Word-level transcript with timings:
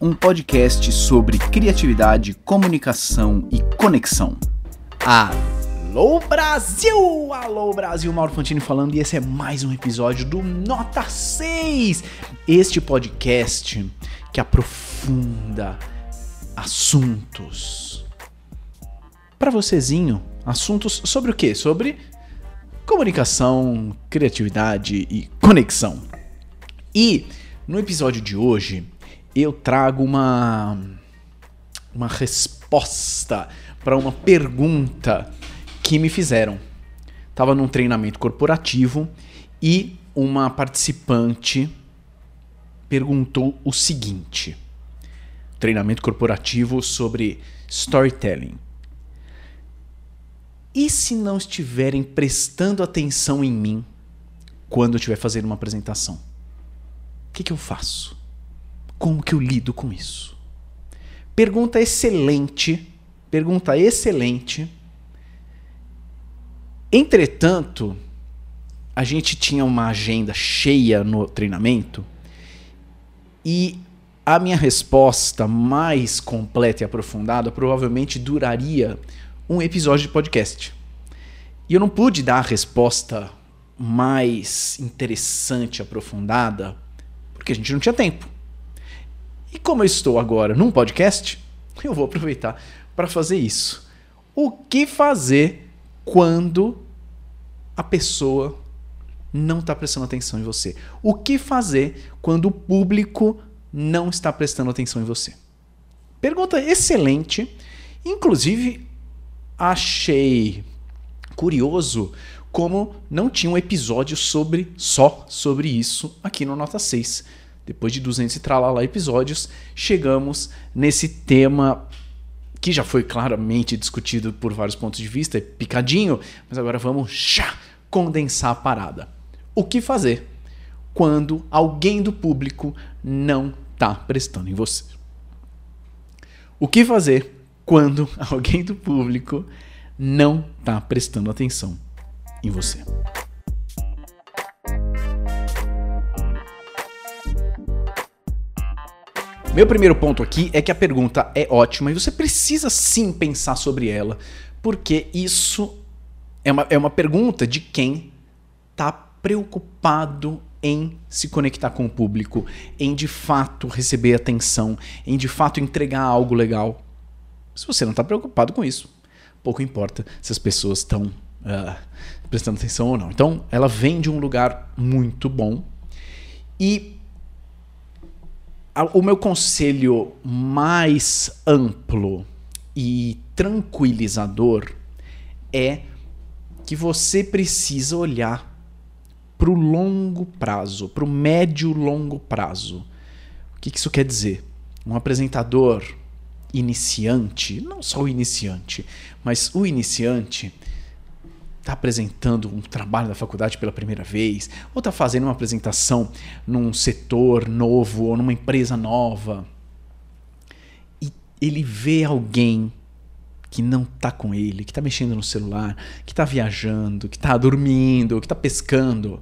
um 0.00 0.12
podcast 0.12 0.92
sobre 0.92 1.38
criatividade, 1.38 2.34
comunicação 2.44 3.48
e 3.50 3.62
conexão. 3.76 4.36
Alô 5.00 6.20
Brasil! 6.20 7.32
Alô 7.32 7.72
Brasil, 7.72 8.12
Mauro 8.12 8.32
Fantini 8.32 8.60
falando 8.60 8.94
e 8.94 8.98
esse 8.98 9.16
é 9.16 9.20
mais 9.20 9.64
um 9.64 9.72
episódio 9.72 10.26
do 10.26 10.42
Nota 10.42 11.04
6, 11.04 12.04
este 12.46 12.78
podcast 12.78 13.90
que 14.32 14.38
aprofunda 14.38 15.78
assuntos 16.54 18.04
para 19.38 19.50
vocêzinho, 19.50 20.22
assuntos 20.44 21.00
sobre 21.04 21.30
o 21.30 21.34
quê? 21.34 21.54
Sobre 21.54 21.98
comunicação, 22.84 23.96
criatividade 24.10 25.06
e 25.10 25.30
conexão. 25.40 26.02
E 26.94 27.26
no 27.66 27.78
episódio 27.78 28.20
de 28.20 28.36
hoje 28.36 28.84
eu 29.42 29.52
trago 29.52 30.02
uma 30.02 30.78
uma 31.94 32.08
resposta 32.08 33.48
para 33.82 33.96
uma 33.96 34.12
pergunta 34.12 35.32
que 35.82 35.98
me 35.98 36.08
fizeram. 36.08 36.58
Tava 37.34 37.54
num 37.54 37.68
treinamento 37.68 38.18
corporativo 38.18 39.08
e 39.62 39.98
uma 40.14 40.50
participante 40.50 41.70
perguntou 42.88 43.58
o 43.64 43.72
seguinte: 43.72 44.56
treinamento 45.58 46.02
corporativo 46.02 46.82
sobre 46.82 47.40
storytelling. 47.68 48.58
E 50.74 50.90
se 50.90 51.14
não 51.14 51.38
estiverem 51.38 52.02
prestando 52.02 52.82
atenção 52.82 53.42
em 53.42 53.50
mim 53.50 53.84
quando 54.68 54.94
eu 54.94 54.98
estiver 54.98 55.16
fazendo 55.16 55.46
uma 55.46 55.54
apresentação? 55.54 56.16
O 56.16 57.32
que, 57.32 57.42
que 57.42 57.52
eu 57.52 57.56
faço? 57.56 58.16
Como 58.98 59.22
que 59.22 59.34
eu 59.34 59.40
lido 59.40 59.72
com 59.72 59.92
isso? 59.92 60.36
Pergunta 61.34 61.80
excelente, 61.80 62.90
pergunta 63.30 63.76
excelente. 63.76 64.70
Entretanto, 66.90 67.96
a 68.94 69.04
gente 69.04 69.36
tinha 69.36 69.64
uma 69.64 69.88
agenda 69.88 70.32
cheia 70.32 71.04
no 71.04 71.28
treinamento 71.28 72.04
e 73.44 73.78
a 74.24 74.38
minha 74.38 74.56
resposta 74.56 75.46
mais 75.46 76.18
completa 76.18 76.82
e 76.82 76.84
aprofundada 76.84 77.52
provavelmente 77.52 78.18
duraria 78.18 78.98
um 79.48 79.60
episódio 79.62 80.06
de 80.06 80.12
podcast. 80.12 80.74
E 81.68 81.74
eu 81.74 81.80
não 81.80 81.88
pude 81.88 82.22
dar 82.22 82.38
a 82.38 82.40
resposta 82.40 83.30
mais 83.78 84.80
interessante, 84.80 85.82
aprofundada, 85.82 86.76
porque 87.34 87.52
a 87.52 87.54
gente 87.54 87.72
não 87.72 87.78
tinha 87.78 87.92
tempo. 87.92 88.35
E 89.56 89.58
como 89.58 89.80
eu 89.80 89.86
estou 89.86 90.18
agora 90.18 90.54
num 90.54 90.70
podcast, 90.70 91.42
eu 91.82 91.94
vou 91.94 92.04
aproveitar 92.04 92.62
para 92.94 93.06
fazer 93.06 93.38
isso. 93.38 93.88
O 94.34 94.50
que 94.50 94.86
fazer 94.86 95.66
quando 96.04 96.76
a 97.74 97.82
pessoa 97.82 98.58
não 99.32 99.60
está 99.60 99.74
prestando 99.74 100.04
atenção 100.04 100.38
em 100.38 100.42
você? 100.42 100.76
O 101.02 101.14
que 101.14 101.38
fazer 101.38 102.12
quando 102.20 102.48
o 102.48 102.50
público 102.50 103.40
não 103.72 104.10
está 104.10 104.30
prestando 104.30 104.68
atenção 104.68 105.00
em 105.00 105.06
você? 105.06 105.34
Pergunta 106.20 106.60
excelente. 106.60 107.50
Inclusive, 108.04 108.86
achei 109.56 110.64
curioso 111.34 112.12
como 112.52 112.94
não 113.10 113.30
tinha 113.30 113.50
um 113.50 113.56
episódio 113.56 114.18
sobre 114.18 114.70
só 114.76 115.24
sobre 115.30 115.70
isso 115.70 116.18
aqui 116.22 116.44
no 116.44 116.54
Nota 116.54 116.78
6. 116.78 117.45
Depois 117.66 117.92
de 117.92 118.00
200 118.00 118.36
e 118.36 118.40
tralala 118.40 118.84
episódios, 118.84 119.48
chegamos 119.74 120.50
nesse 120.72 121.08
tema 121.08 121.88
que 122.60 122.72
já 122.72 122.84
foi 122.84 123.02
claramente 123.02 123.76
discutido 123.76 124.32
por 124.32 124.52
vários 124.52 124.76
pontos 124.76 125.00
de 125.00 125.08
vista, 125.08 125.36
é 125.36 125.40
picadinho, 125.40 126.20
mas 126.48 126.58
agora 126.58 126.78
vamos 126.78 127.10
já 127.10 127.54
condensar 127.90 128.52
a 128.52 128.54
parada. 128.54 129.08
O 129.54 129.64
que 129.64 129.80
fazer 129.80 130.28
quando 130.94 131.44
alguém 131.50 132.00
do 132.00 132.12
público 132.12 132.74
não 133.02 133.52
está 133.74 133.94
prestando 133.94 134.48
em 134.48 134.54
você? 134.54 134.84
O 136.58 136.68
que 136.68 136.84
fazer 136.84 137.34
quando 137.64 138.08
alguém 138.30 138.62
do 138.62 138.74
público 138.74 139.44
não 139.98 140.44
está 140.60 140.80
prestando 140.80 141.30
atenção 141.30 141.76
em 142.42 142.50
você? 142.50 142.84
Meu 149.56 149.66
primeiro 149.66 149.96
ponto 149.96 150.22
aqui 150.22 150.50
é 150.52 150.60
que 150.60 150.70
a 150.70 150.74
pergunta 150.74 151.32
é 151.34 151.48
ótima 151.48 151.90
e 151.90 151.94
você 151.94 152.10
precisa 152.10 152.68
sim 152.68 153.10
pensar 153.10 153.56
sobre 153.56 153.88
ela, 153.88 154.18
porque 154.60 155.06
isso 155.14 155.78
é 156.44 156.52
uma, 156.52 156.66
é 156.68 156.76
uma 156.76 156.90
pergunta 156.90 157.46
de 157.46 157.58
quem 157.58 158.12
está 158.72 158.92
preocupado 158.92 160.42
em 160.62 160.98
se 161.08 161.30
conectar 161.30 161.70
com 161.70 161.86
o 161.86 161.88
público, 161.88 162.44
em 162.78 162.94
de 162.94 163.08
fato 163.08 163.66
receber 163.66 164.12
atenção, 164.12 164.76
em 165.06 165.16
de 165.16 165.26
fato 165.26 165.58
entregar 165.58 166.02
algo 166.02 166.34
legal. 166.34 166.82
Se 167.54 167.66
você 167.66 167.86
não 167.86 167.92
está 167.92 168.04
preocupado 168.04 168.52
com 168.52 168.62
isso, 168.62 168.94
pouco 169.42 169.62
importa 169.62 170.04
se 170.20 170.32
as 170.32 170.38
pessoas 170.38 170.80
estão 170.80 171.04
uh, 171.04 171.12
ah, 171.46 171.78
prestando 172.28 172.58
atenção 172.58 172.88
ou 172.88 172.98
não. 172.98 173.10
Então, 173.10 173.42
ela 173.50 173.68
vem 173.68 174.02
de 174.02 174.10
um 174.10 174.18
lugar 174.18 174.70
muito 174.76 175.30
bom 175.30 175.64
e 176.60 176.95
o 178.92 179.00
meu 179.00 179.16
conselho 179.16 180.12
mais 180.22 181.42
amplo 181.46 182.26
e 182.74 183.18
tranquilizador 183.34 184.70
é 185.52 185.80
que 186.66 186.76
você 186.76 187.24
precisa 187.24 187.96
olhar 187.96 188.54
para 189.38 189.50
o 189.50 189.54
longo 189.54 190.26
prazo, 190.26 190.88
para 190.88 191.04
o 191.04 191.08
médio 191.08 191.72
longo 191.72 192.18
prazo. 192.18 192.84
O 193.56 193.60
que 193.60 193.74
isso 193.74 193.90
quer 193.90 194.04
dizer? 194.04 194.44
Um 194.86 194.94
apresentador 194.94 195.82
iniciante, 196.52 197.60
não 197.60 197.82
só 197.82 198.02
o 198.02 198.08
iniciante, 198.08 198.84
mas 199.24 199.54
o 199.54 199.66
iniciante 199.66 200.52
está 201.66 201.72
apresentando 201.72 202.48
um 202.48 202.60
trabalho 202.60 203.08
da 203.08 203.14
faculdade 203.14 203.58
pela 203.58 203.72
primeira 203.72 204.04
vez, 204.04 204.48
ou 204.72 204.78
está 204.78 204.92
fazendo 204.92 205.24
uma 205.24 205.32
apresentação 205.32 206.12
num 206.46 206.72
setor 206.72 207.48
novo 207.48 208.04
ou 208.04 208.16
numa 208.16 208.32
empresa 208.32 208.76
nova, 208.76 209.44
e 211.02 211.12
ele 211.40 211.64
vê 211.64 212.04
alguém 212.04 212.72
que 213.50 213.62
não 213.62 213.82
está 213.82 214.12
com 214.12 214.32
ele, 214.32 214.64
que 214.64 214.70
está 214.70 214.80
mexendo 214.80 215.16
no 215.16 215.22
celular, 215.24 215.76
que 216.04 216.12
está 216.12 216.24
viajando, 216.24 217.08
que 217.08 217.16
está 217.16 217.36
dormindo, 217.36 218.20
que 218.20 218.26
está 218.26 218.34
pescando, 218.34 219.20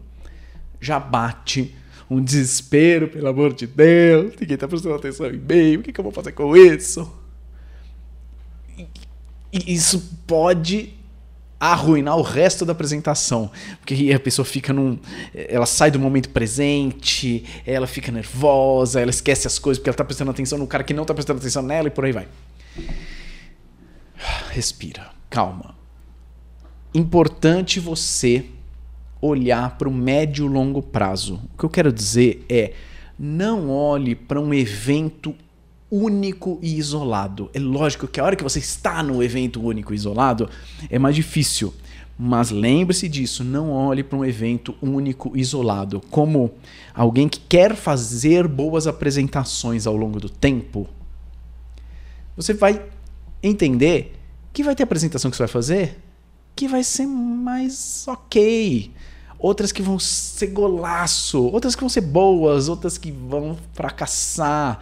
já 0.78 1.00
bate 1.00 1.74
um 2.10 2.22
desespero, 2.22 3.08
pelo 3.08 3.28
amor 3.28 3.54
de 3.54 3.66
Deus, 3.66 4.34
ninguém 4.38 4.54
está 4.54 4.68
prestando 4.68 4.94
atenção 4.94 5.26
em 5.28 5.38
mim, 5.38 5.76
o 5.76 5.82
que, 5.82 5.92
que 5.94 5.98
eu 5.98 6.04
vou 6.04 6.12
fazer 6.12 6.32
com 6.32 6.54
isso? 6.54 7.10
E 9.50 9.72
isso 9.72 10.20
pode 10.26 11.03
arruinar 11.72 12.16
o 12.16 12.22
resto 12.22 12.64
da 12.64 12.72
apresentação. 12.72 13.50
Porque 13.80 14.12
a 14.12 14.20
pessoa 14.20 14.44
fica 14.44 14.72
num. 14.72 14.98
Ela 15.34 15.66
sai 15.66 15.90
do 15.90 15.98
momento 15.98 16.28
presente, 16.30 17.44
ela 17.66 17.86
fica 17.86 18.10
nervosa, 18.10 19.00
ela 19.00 19.10
esquece 19.10 19.46
as 19.46 19.58
coisas 19.58 19.78
porque 19.78 19.90
ela 19.90 19.96
tá 19.96 20.04
prestando 20.04 20.30
atenção 20.30 20.58
no 20.58 20.66
cara 20.66 20.84
que 20.84 20.94
não 20.94 21.04
tá 21.04 21.14
prestando 21.14 21.38
atenção 21.38 21.62
nela 21.62 21.88
e 21.88 21.90
por 21.90 22.04
aí 22.04 22.12
vai. 22.12 22.28
Respira, 24.50 25.10
calma. 25.28 25.74
Importante 26.94 27.80
você 27.80 28.44
olhar 29.20 29.76
para 29.78 29.88
o 29.88 29.92
médio 29.92 30.46
e 30.46 30.48
longo 30.48 30.82
prazo. 30.82 31.40
O 31.54 31.58
que 31.58 31.64
eu 31.64 31.70
quero 31.70 31.92
dizer 31.92 32.44
é 32.48 32.72
não 33.18 33.70
olhe 33.70 34.14
para 34.14 34.40
um 34.40 34.52
evento 34.52 35.34
único 35.94 36.58
e 36.62 36.76
isolado. 36.76 37.50
É 37.52 37.58
lógico 37.58 38.08
que 38.08 38.18
a 38.18 38.24
hora 38.24 38.36
que 38.36 38.42
você 38.42 38.58
está 38.58 39.02
no 39.02 39.22
evento 39.22 39.62
único 39.62 39.92
e 39.92 39.96
isolado 39.96 40.48
é 40.90 40.98
mais 40.98 41.14
difícil. 41.14 41.72
Mas 42.18 42.50
lembre-se 42.50 43.08
disso, 43.08 43.42
não 43.42 43.70
olhe 43.70 44.02
para 44.02 44.18
um 44.18 44.24
evento 44.24 44.74
único 44.80 45.36
e 45.36 45.40
isolado 45.40 46.00
como 46.10 46.52
alguém 46.94 47.28
que 47.28 47.40
quer 47.40 47.74
fazer 47.74 48.46
boas 48.46 48.86
apresentações 48.86 49.86
ao 49.86 49.96
longo 49.96 50.20
do 50.20 50.28
tempo. 50.28 50.88
Você 52.36 52.54
vai 52.54 52.82
entender 53.42 54.16
que 54.52 54.62
vai 54.62 54.74
ter 54.74 54.84
apresentação 54.84 55.30
que 55.30 55.36
você 55.36 55.42
vai 55.42 55.48
fazer 55.48 55.98
que 56.54 56.68
vai 56.68 56.84
ser 56.84 57.06
mais 57.06 58.06
ok. 58.06 58.92
Outras 59.38 59.72
que 59.72 59.82
vão 59.82 59.98
ser 59.98 60.48
golaço, 60.48 61.42
outras 61.42 61.74
que 61.74 61.80
vão 61.80 61.88
ser 61.88 62.00
boas, 62.00 62.68
outras 62.68 62.96
que 62.96 63.10
vão 63.10 63.58
fracassar 63.72 64.80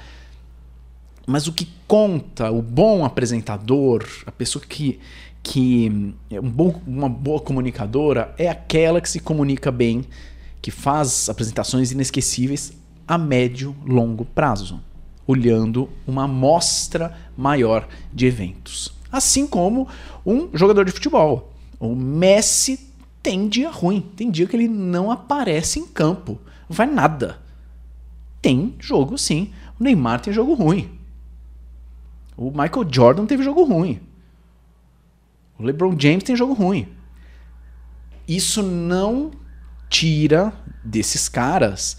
mas 1.26 1.46
o 1.46 1.52
que 1.52 1.68
conta, 1.86 2.50
o 2.50 2.60
bom 2.60 3.04
apresentador, 3.04 4.06
a 4.26 4.32
pessoa 4.32 4.64
que, 4.66 4.98
que 5.42 6.14
é 6.30 6.40
um 6.40 6.50
bom, 6.50 6.80
uma 6.86 7.08
boa 7.08 7.40
comunicadora, 7.40 8.34
é 8.38 8.48
aquela 8.48 9.00
que 9.00 9.08
se 9.08 9.20
comunica 9.20 9.70
bem, 9.70 10.04
que 10.60 10.70
faz 10.70 11.28
apresentações 11.28 11.90
inesquecíveis 11.90 12.72
a 13.06 13.18
médio, 13.18 13.74
longo 13.84 14.24
prazo. 14.24 14.80
olhando 15.26 15.88
uma 16.06 16.24
amostra 16.24 17.16
maior 17.36 17.86
de 18.12 18.26
eventos. 18.26 18.92
Assim 19.10 19.46
como 19.46 19.86
um 20.26 20.48
jogador 20.52 20.84
de 20.84 20.90
futebol. 20.90 21.52
O 21.78 21.94
Messi 21.94 22.92
tem 23.22 23.48
dia 23.48 23.70
ruim, 23.70 24.00
tem 24.16 24.30
dia 24.30 24.46
que 24.46 24.56
ele 24.56 24.66
não 24.66 25.10
aparece 25.10 25.78
em 25.78 25.86
campo, 25.86 26.40
não 26.68 26.74
faz 26.74 26.92
nada. 26.92 27.38
Tem 28.40 28.74
jogo 28.80 29.16
sim. 29.16 29.52
O 29.78 29.84
Neymar 29.84 30.20
tem 30.20 30.32
jogo 30.32 30.54
ruim. 30.54 30.90
O 32.36 32.50
Michael 32.50 32.88
Jordan 32.90 33.26
teve 33.26 33.42
jogo 33.42 33.64
ruim. 33.64 34.00
O 35.58 35.62
LeBron 35.62 35.94
James 35.98 36.24
tem 36.24 36.34
jogo 36.34 36.54
ruim. 36.54 36.88
Isso 38.26 38.62
não 38.62 39.30
tira 39.88 40.52
desses 40.82 41.28
caras 41.28 41.98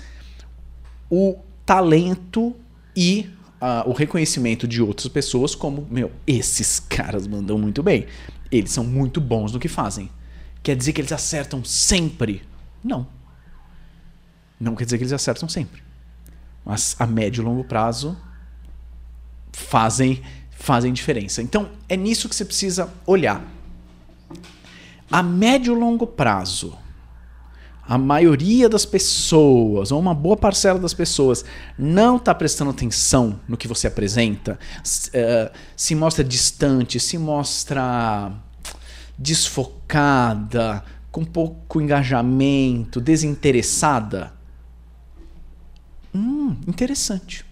o 1.10 1.38
talento 1.66 2.56
e 2.96 3.30
uh, 3.62 3.90
o 3.90 3.94
reconhecimento 3.94 4.68
de 4.68 4.82
outras 4.82 5.08
pessoas 5.08 5.54
como, 5.54 5.88
meu, 5.90 6.12
esses 6.26 6.80
caras 6.80 7.28
mandam 7.28 7.58
muito 7.58 7.84
bem. 7.84 8.08
Eles 8.52 8.72
são 8.72 8.84
muito 8.84 9.22
bons 9.22 9.52
no 9.52 9.60
que 9.60 9.68
fazem. 9.68 10.10
Quer 10.62 10.76
dizer 10.76 10.94
que 10.94 11.02
eles 11.02 11.12
acertam 11.12 11.64
sempre? 11.64 12.42
Não. 12.84 13.08
Não 14.60 14.76
quer 14.76 14.86
dizer 14.86 14.98
que 14.98 15.04
eles 15.04 15.14
acertam 15.14 15.48
sempre. 15.48 15.84
Mas 16.66 16.96
a 17.00 17.06
médio 17.06 17.42
e 17.42 17.46
longo 17.46 17.64
prazo 17.64 18.18
fazem 19.54 20.22
fazem 20.64 20.94
diferença. 20.94 21.42
Então, 21.42 21.70
é 21.90 21.98
nisso 21.98 22.30
que 22.30 22.36
você 22.36 22.46
precisa 22.46 22.90
olhar. 23.06 23.46
A 25.12 25.22
médio 25.22 25.76
e 25.76 25.78
longo 25.78 26.08
prazo, 26.08 26.78
a 27.86 27.98
maioria 27.98 28.70
das 28.70 28.86
pessoas, 28.86 29.92
ou 29.92 30.00
uma 30.00 30.14
boa 30.14 30.38
parcela 30.38 30.80
das 30.80 30.94
pessoas, 30.94 31.44
não 31.78 32.16
está 32.16 32.34
prestando 32.34 32.72
atenção 32.72 33.38
no 33.46 33.58
que 33.58 33.68
você 33.68 33.88
apresenta, 33.88 34.58
uh, 34.84 35.54
se 35.76 35.94
mostra 35.96 36.24
distante, 36.24 36.98
se 36.98 37.18
mostra 37.18 38.32
desfocada, 39.18 40.82
com 41.12 41.26
pouco 41.26 41.82
engajamento, 41.82 43.02
desinteressada. 43.02 44.34
Hum, 46.16 46.56
interessante. 46.66 47.46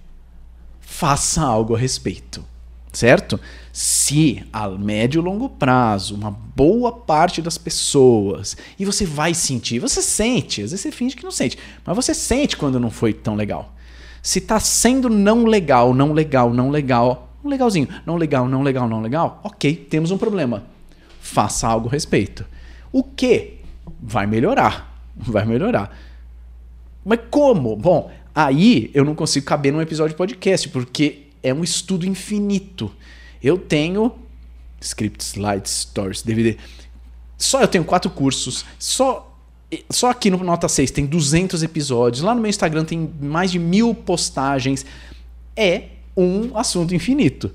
Faça 0.91 1.41
algo 1.41 1.73
a 1.73 1.79
respeito, 1.79 2.43
certo? 2.91 3.39
Se 3.71 4.45
a 4.51 4.67
médio 4.67 5.19
e 5.19 5.23
longo 5.23 5.49
prazo, 5.49 6.13
uma 6.13 6.29
boa 6.29 6.91
parte 6.91 7.41
das 7.41 7.57
pessoas, 7.57 8.57
e 8.77 8.83
você 8.83 9.05
vai 9.05 9.33
sentir, 9.33 9.79
você 9.79 10.01
sente, 10.01 10.61
às 10.61 10.71
vezes 10.71 10.81
você 10.81 10.91
finge 10.91 11.15
que 11.15 11.23
não 11.23 11.31
sente, 11.31 11.57
mas 11.83 11.95
você 11.95 12.13
sente 12.13 12.57
quando 12.57 12.79
não 12.79 12.91
foi 12.91 13.13
tão 13.13 13.35
legal. 13.35 13.73
Se 14.21 14.39
está 14.39 14.59
sendo 14.59 15.09
não 15.09 15.45
legal, 15.45 15.93
não 15.93 16.11
legal, 16.11 16.53
não 16.53 16.69
legal, 16.69 17.29
não 17.41 17.49
legalzinho, 17.49 17.87
não 18.05 18.17
legal, 18.17 18.47
não 18.47 18.61
legal, 18.61 18.87
não 18.87 19.01
legal, 19.01 19.39
ok, 19.43 19.73
temos 19.73 20.11
um 20.11 20.17
problema. 20.17 20.65
Faça 21.21 21.67
algo 21.67 21.87
a 21.87 21.91
respeito. 21.91 22.45
O 22.91 23.01
que? 23.01 23.61
Vai 23.99 24.27
melhorar. 24.27 25.03
Vai 25.15 25.45
melhorar. 25.45 25.97
Mas 27.03 27.19
como? 27.31 27.75
Bom, 27.75 28.11
aí 28.33 28.89
eu 28.93 29.03
não 29.03 29.15
consigo 29.15 29.45
caber 29.45 29.71
num 29.71 29.81
episódio 29.81 30.13
de 30.13 30.17
podcast, 30.17 30.69
porque 30.69 31.23
é 31.43 31.53
um 31.53 31.63
estudo 31.63 32.05
infinito. 32.05 32.91
Eu 33.41 33.57
tenho 33.57 34.13
script, 34.79 35.23
slides, 35.23 35.71
stories, 35.71 36.21
DVD. 36.21 36.57
Só 37.37 37.61
eu 37.61 37.67
tenho 37.67 37.83
quatro 37.83 38.09
cursos. 38.09 38.65
Só 38.77 39.27
só 39.89 40.09
aqui 40.09 40.29
no 40.29 40.37
Nota 40.43 40.67
6 40.67 40.91
tem 40.91 41.05
200 41.05 41.63
episódios. 41.63 42.21
Lá 42.21 42.35
no 42.35 42.41
meu 42.41 42.49
Instagram 42.49 42.83
tem 42.83 43.09
mais 43.21 43.51
de 43.51 43.59
mil 43.59 43.95
postagens. 43.95 44.85
É 45.55 45.83
um 46.15 46.57
assunto 46.57 46.93
infinito. 46.93 47.51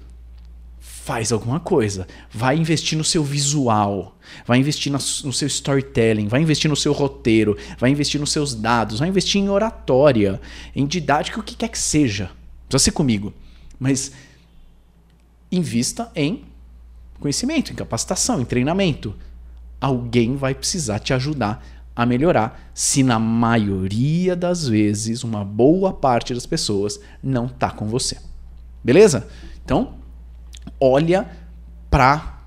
Faz 1.06 1.31
alguma 1.31 1.61
coisa. 1.61 2.05
Vai 2.32 2.56
investir 2.56 2.99
no 2.99 3.05
seu 3.05 3.23
visual. 3.23 4.19
Vai 4.44 4.58
investir 4.58 4.91
no 4.91 4.99
seu 4.99 5.47
storytelling. 5.47 6.26
Vai 6.26 6.43
investir 6.43 6.69
no 6.69 6.75
seu 6.75 6.93
roteiro. 6.93 7.56
Vai 7.79 7.91
investir 7.91 8.20
nos 8.20 8.32
seus 8.32 8.56
dados. 8.56 8.99
Vai 8.99 9.08
investir 9.08 9.41
em 9.41 9.49
oratória, 9.49 10.41
em 10.75 10.85
didática, 10.85 11.38
o 11.38 11.44
que 11.44 11.55
quer 11.55 11.69
que 11.69 11.79
seja. 11.79 12.32
Precisa 12.69 12.87
ser 12.87 12.91
comigo. 12.91 13.32
Mas 13.79 14.11
invista 15.53 16.11
em 16.12 16.43
conhecimento, 17.20 17.70
em 17.70 17.76
capacitação, 17.76 18.41
em 18.41 18.44
treinamento. 18.44 19.14
Alguém 19.81 20.35
vai 20.35 20.56
precisar 20.56 20.99
te 20.99 21.14
ajudar 21.14 21.64
a 21.94 22.05
melhorar 22.05 22.69
se 22.75 23.05
na 23.05 23.20
maioria 23.20 24.35
das 24.35 24.67
vezes 24.67 25.23
uma 25.23 25.44
boa 25.44 25.93
parte 25.93 26.35
das 26.35 26.47
pessoas 26.47 26.99
não 27.23 27.47
está 27.47 27.70
com 27.70 27.87
você. 27.87 28.19
Beleza? 28.82 29.29
Então, 29.64 30.05
olha 30.80 31.30
para 31.90 32.40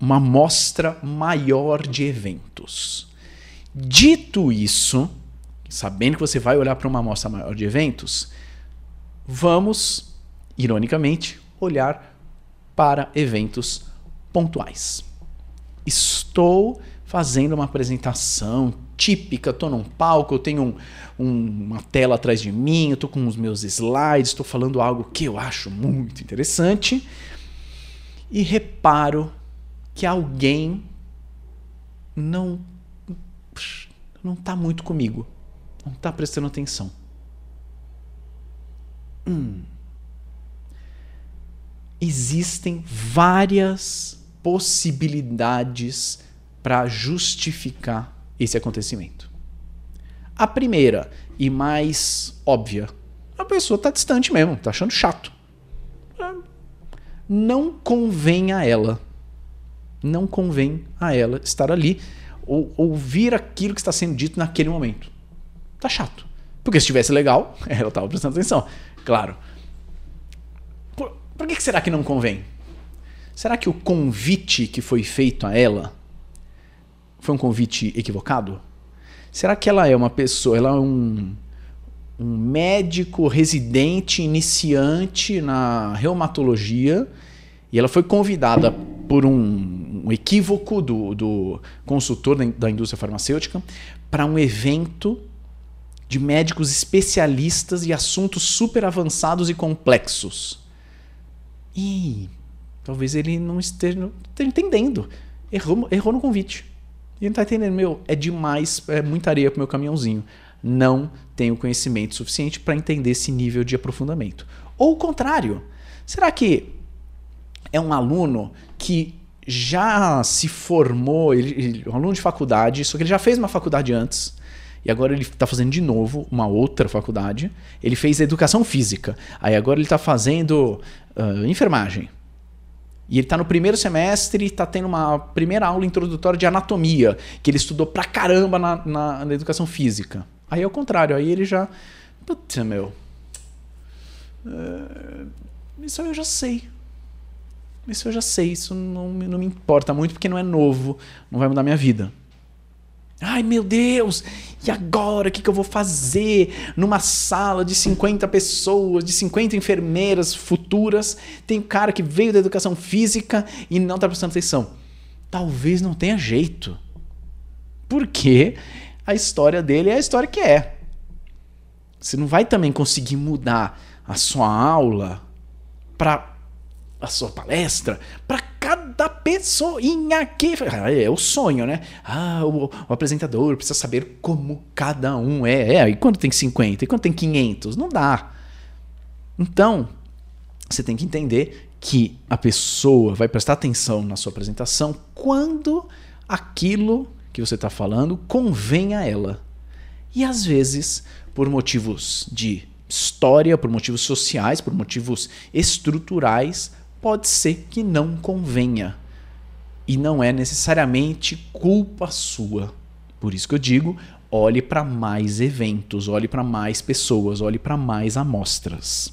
uma 0.00 0.16
amostra 0.16 0.98
maior 1.02 1.86
de 1.86 2.04
eventos. 2.04 3.08
Dito 3.74 4.52
isso, 4.52 5.10
sabendo 5.68 6.14
que 6.14 6.20
você 6.20 6.38
vai 6.38 6.56
olhar 6.56 6.76
para 6.76 6.88
uma 6.88 7.00
amostra 7.00 7.28
maior 7.28 7.54
de 7.54 7.64
eventos, 7.64 8.30
vamos 9.26 10.14
ironicamente, 10.56 11.40
olhar 11.60 12.14
para 12.76 13.10
eventos 13.14 13.86
pontuais. 14.32 15.04
Estou 15.86 16.80
fazendo 17.14 17.52
uma 17.52 17.62
apresentação 17.62 18.74
típica, 18.96 19.50
estou 19.50 19.70
num 19.70 19.84
palco, 19.84 20.34
eu 20.34 20.38
tenho 20.40 20.64
um, 20.64 20.74
um, 21.16 21.64
uma 21.66 21.80
tela 21.80 22.16
atrás 22.16 22.40
de 22.42 22.50
mim, 22.50 22.88
eu 22.88 22.94
estou 22.94 23.08
com 23.08 23.24
os 23.28 23.36
meus 23.36 23.62
slides, 23.62 24.30
estou 24.30 24.44
falando 24.44 24.80
algo 24.80 25.04
que 25.12 25.26
eu 25.26 25.38
acho 25.38 25.70
muito 25.70 26.20
interessante 26.20 27.08
e 28.28 28.42
reparo 28.42 29.32
que 29.94 30.04
alguém 30.04 30.82
não 32.16 32.58
não 34.20 34.32
está 34.32 34.56
muito 34.56 34.82
comigo, 34.82 35.24
não 35.86 35.92
está 35.92 36.10
prestando 36.10 36.48
atenção. 36.48 36.90
Hum 39.24 39.62
existem 42.00 42.84
várias 42.86 44.18
possibilidades 44.42 46.18
para 46.64 46.86
justificar 46.86 48.10
esse 48.40 48.56
acontecimento. 48.56 49.30
A 50.34 50.46
primeira 50.46 51.10
e 51.38 51.50
mais 51.50 52.40
óbvia, 52.46 52.88
a 53.36 53.44
pessoa 53.44 53.76
está 53.76 53.90
distante 53.90 54.32
mesmo, 54.32 54.54
está 54.54 54.70
achando 54.70 54.90
chato. 54.90 55.30
Não 57.28 57.70
convém 57.70 58.52
a 58.52 58.64
ela, 58.64 58.98
não 60.02 60.26
convém 60.26 60.86
a 60.98 61.14
ela 61.14 61.38
estar 61.44 61.70
ali 61.70 62.00
ou 62.46 62.72
ouvir 62.78 63.34
aquilo 63.34 63.74
que 63.74 63.80
está 63.80 63.92
sendo 63.92 64.16
dito 64.16 64.38
naquele 64.38 64.70
momento. 64.70 65.10
Tá 65.78 65.88
chato. 65.90 66.26
Porque 66.62 66.80
se 66.80 66.84
estivesse 66.84 67.12
legal, 67.12 67.58
ela 67.68 67.88
estava 67.88 68.08
prestando 68.08 68.34
atenção. 68.34 68.66
Claro, 69.04 69.36
por 70.96 71.46
que 71.46 71.62
será 71.62 71.82
que 71.82 71.90
não 71.90 72.02
convém? 72.02 72.42
Será 73.34 73.58
que 73.58 73.68
o 73.68 73.74
convite 73.74 74.66
que 74.66 74.80
foi 74.80 75.02
feito 75.02 75.46
a 75.46 75.54
ela 75.54 75.92
foi 77.24 77.34
um 77.34 77.38
convite 77.38 77.92
equivocado? 77.96 78.60
Será 79.32 79.56
que 79.56 79.68
ela 79.68 79.88
é 79.88 79.96
uma 79.96 80.10
pessoa, 80.10 80.56
ela 80.56 80.70
é 80.70 80.72
um, 80.72 81.34
um 82.18 82.36
médico 82.36 83.26
residente 83.26 84.22
iniciante 84.22 85.40
na 85.40 85.94
reumatologia 85.94 87.08
e 87.72 87.78
ela 87.78 87.88
foi 87.88 88.02
convidada 88.02 88.70
por 88.70 89.24
um, 89.24 90.02
um 90.04 90.12
equívoco 90.12 90.80
do, 90.80 91.14
do 91.14 91.60
consultor 91.84 92.36
da, 92.36 92.70
indústria 92.70 92.98
farmacêutica 92.98 93.62
para 94.10 94.24
um 94.26 94.38
evento 94.38 95.18
de 96.08 96.18
médicos 96.18 96.70
especialistas 96.70 97.86
e 97.86 97.92
assuntos 97.92 98.42
super 98.42 98.84
avançados 98.84 99.48
e 99.48 99.54
complexos. 99.54 100.60
E 101.74 102.28
talvez 102.84 103.14
ele 103.14 103.38
não 103.38 103.58
esteja, 103.58 103.98
não 103.98 104.12
esteja 104.28 104.48
entendendo. 104.48 105.08
Errou, 105.50 105.88
errou 105.90 106.12
no 106.12 106.20
convite. 106.20 106.73
Ele 107.20 107.28
não 107.28 107.30
está 107.30 107.42
entendendo, 107.42 107.72
meu, 107.72 108.00
é 108.06 108.14
demais, 108.14 108.82
é 108.88 109.00
muita 109.02 109.30
areia 109.30 109.50
pro 109.50 109.60
meu 109.60 109.66
caminhãozinho. 109.66 110.24
Não 110.62 111.10
tenho 111.36 111.56
conhecimento 111.56 112.14
suficiente 112.14 112.60
para 112.60 112.74
entender 112.74 113.10
esse 113.10 113.30
nível 113.30 113.64
de 113.64 113.74
aprofundamento. 113.74 114.46
Ou 114.76 114.92
o 114.92 114.96
contrário, 114.96 115.62
será 116.06 116.30
que 116.30 116.74
é 117.72 117.80
um 117.80 117.92
aluno 117.92 118.52
que 118.78 119.14
já 119.46 120.22
se 120.24 120.48
formou, 120.48 121.34
ele, 121.34 121.50
ele, 121.50 121.84
um 121.86 121.94
aluno 121.94 122.12
de 122.12 122.20
faculdade, 122.20 122.84
só 122.84 122.96
que 122.96 123.02
ele 123.02 123.10
já 123.10 123.18
fez 123.18 123.36
uma 123.36 123.48
faculdade 123.48 123.92
antes, 123.92 124.34
e 124.84 124.90
agora 124.90 125.12
ele 125.12 125.22
está 125.22 125.46
fazendo 125.46 125.70
de 125.70 125.80
novo 125.80 126.26
uma 126.30 126.46
outra 126.46 126.88
faculdade. 126.88 127.50
Ele 127.82 127.96
fez 127.96 128.20
educação 128.20 128.62
física. 128.62 129.16
Aí 129.40 129.56
agora 129.56 129.78
ele 129.78 129.86
está 129.86 129.96
fazendo 129.96 130.80
uh, 131.16 131.46
enfermagem. 131.46 132.10
E 133.08 133.18
ele 133.18 133.26
está 133.26 133.36
no 133.36 133.44
primeiro 133.44 133.76
semestre 133.76 134.46
está 134.46 134.64
tendo 134.64 134.86
uma 134.86 135.18
primeira 135.18 135.66
aula 135.66 135.84
introdutória 135.84 136.38
de 136.38 136.46
anatomia, 136.46 137.18
que 137.42 137.50
ele 137.50 137.58
estudou 137.58 137.86
pra 137.86 138.04
caramba 138.04 138.58
na, 138.58 138.76
na, 138.84 139.24
na 139.24 139.34
educação 139.34 139.66
física. 139.66 140.26
Aí 140.50 140.62
é 140.62 140.66
o 140.66 140.70
contrário, 140.70 141.14
aí 141.14 141.30
ele 141.30 141.44
já. 141.44 141.68
Putz, 142.24 142.56
meu. 142.58 142.92
Uh, 144.44 145.26
isso 145.82 146.00
eu 146.00 146.14
já 146.14 146.24
sei. 146.24 146.68
Isso 147.86 148.08
eu 148.08 148.12
já 148.12 148.20
sei. 148.22 148.52
Isso 148.52 148.74
não, 148.74 149.10
não 149.12 149.38
me 149.38 149.46
importa 149.46 149.92
muito 149.92 150.14
porque 150.14 150.28
não 150.28 150.38
é 150.38 150.42
novo. 150.42 150.98
Não 151.30 151.38
vai 151.38 151.48
mudar 151.48 151.62
minha 151.62 151.76
vida. 151.76 152.10
Ai 153.26 153.42
meu 153.42 153.64
Deus, 153.64 154.22
e 154.66 154.70
agora 154.70 155.28
o 155.28 155.32
que, 155.32 155.42
que 155.42 155.48
eu 155.48 155.54
vou 155.54 155.64
fazer? 155.64 156.54
Numa 156.76 156.98
sala 156.98 157.64
de 157.64 157.74
50 157.74 158.28
pessoas, 158.28 159.02
de 159.02 159.12
50 159.12 159.56
enfermeiras 159.56 160.34
futuras, 160.34 161.16
tem 161.46 161.58
um 161.58 161.62
cara 161.62 161.92
que 161.92 162.02
veio 162.02 162.32
da 162.32 162.38
educação 162.38 162.76
física 162.76 163.46
e 163.70 163.80
não 163.80 163.94
está 163.96 164.06
prestando 164.08 164.32
atenção. 164.32 164.70
Talvez 165.30 165.80
não 165.80 165.94
tenha 165.94 166.18
jeito. 166.18 166.78
Porque 167.88 168.56
a 169.06 169.14
história 169.14 169.62
dele 169.62 169.90
é 169.90 169.94
a 169.94 169.98
história 169.98 170.28
que 170.28 170.40
é. 170.40 170.76
Você 172.00 172.16
não 172.16 172.26
vai 172.26 172.44
também 172.44 172.72
conseguir 172.72 173.16
mudar 173.16 173.80
a 174.06 174.14
sua 174.14 174.46
aula 174.46 175.22
para 175.96 176.34
a 177.00 177.06
sua 177.06 177.30
palestra 177.30 178.00
para 178.26 178.40
cada 178.96 179.08
pessoinha 179.08 180.24
que. 180.24 180.54
É 181.02 181.10
o 181.10 181.16
sonho, 181.16 181.66
né? 181.66 181.82
Ah, 182.04 182.42
o, 182.44 182.66
o, 182.66 182.92
apresentador 182.92 183.56
precisa 183.56 183.78
saber 183.78 184.18
como 184.22 184.64
cada 184.74 185.16
um 185.16 185.46
é. 185.46 185.74
É, 185.74 185.88
e 185.88 185.96
quando 185.96 186.16
tem 186.16 186.30
50? 186.30 186.84
E 186.84 186.86
quando 186.86 187.02
tem 187.02 187.12
500? 187.12 187.76
Não 187.76 187.88
dá. 187.88 188.32
Então, 189.38 189.88
você 190.68 190.82
tem 190.82 190.96
que 190.96 191.04
entender 191.04 191.70
que 191.80 192.16
a 192.30 192.36
pessoa 192.36 193.14
vai 193.14 193.28
prestar 193.28 193.54
atenção 193.54 194.02
na 194.02 194.16
sua 194.16 194.30
apresentação 194.30 194.96
quando 195.14 195.86
aquilo 196.28 197.08
que 197.32 197.40
você 197.40 197.56
está 197.56 197.68
falando 197.68 198.16
convém 198.28 198.94
a 198.94 199.04
ela. 199.04 199.42
E 200.14 200.24
às 200.24 200.44
vezes, 200.44 201.04
por 201.34 201.50
motivos 201.50 202.26
de 202.30 202.68
história, 202.88 203.58
por 203.58 203.68
motivos 203.68 204.02
sociais, 204.02 204.60
por 204.60 204.72
motivos 204.72 205.28
estruturais, 205.52 206.70
pode 207.04 207.28
ser 207.28 207.66
que 207.68 207.82
não 207.82 208.16
convenha. 208.16 208.96
E 209.86 209.94
não 209.94 210.24
é 210.24 210.32
necessariamente 210.32 211.36
culpa 211.52 212.10
sua. 212.10 212.72
Por 213.20 213.34
isso 213.34 213.46
que 213.46 213.54
eu 213.54 213.58
digo, 213.58 213.94
olhe 214.30 214.62
para 214.62 214.82
mais 214.82 215.38
eventos, 215.38 216.08
olhe 216.08 216.26
para 216.26 216.42
mais 216.42 216.80
pessoas, 216.80 217.42
olhe 217.42 217.58
para 217.58 217.76
mais 217.76 218.16
amostras. 218.16 219.12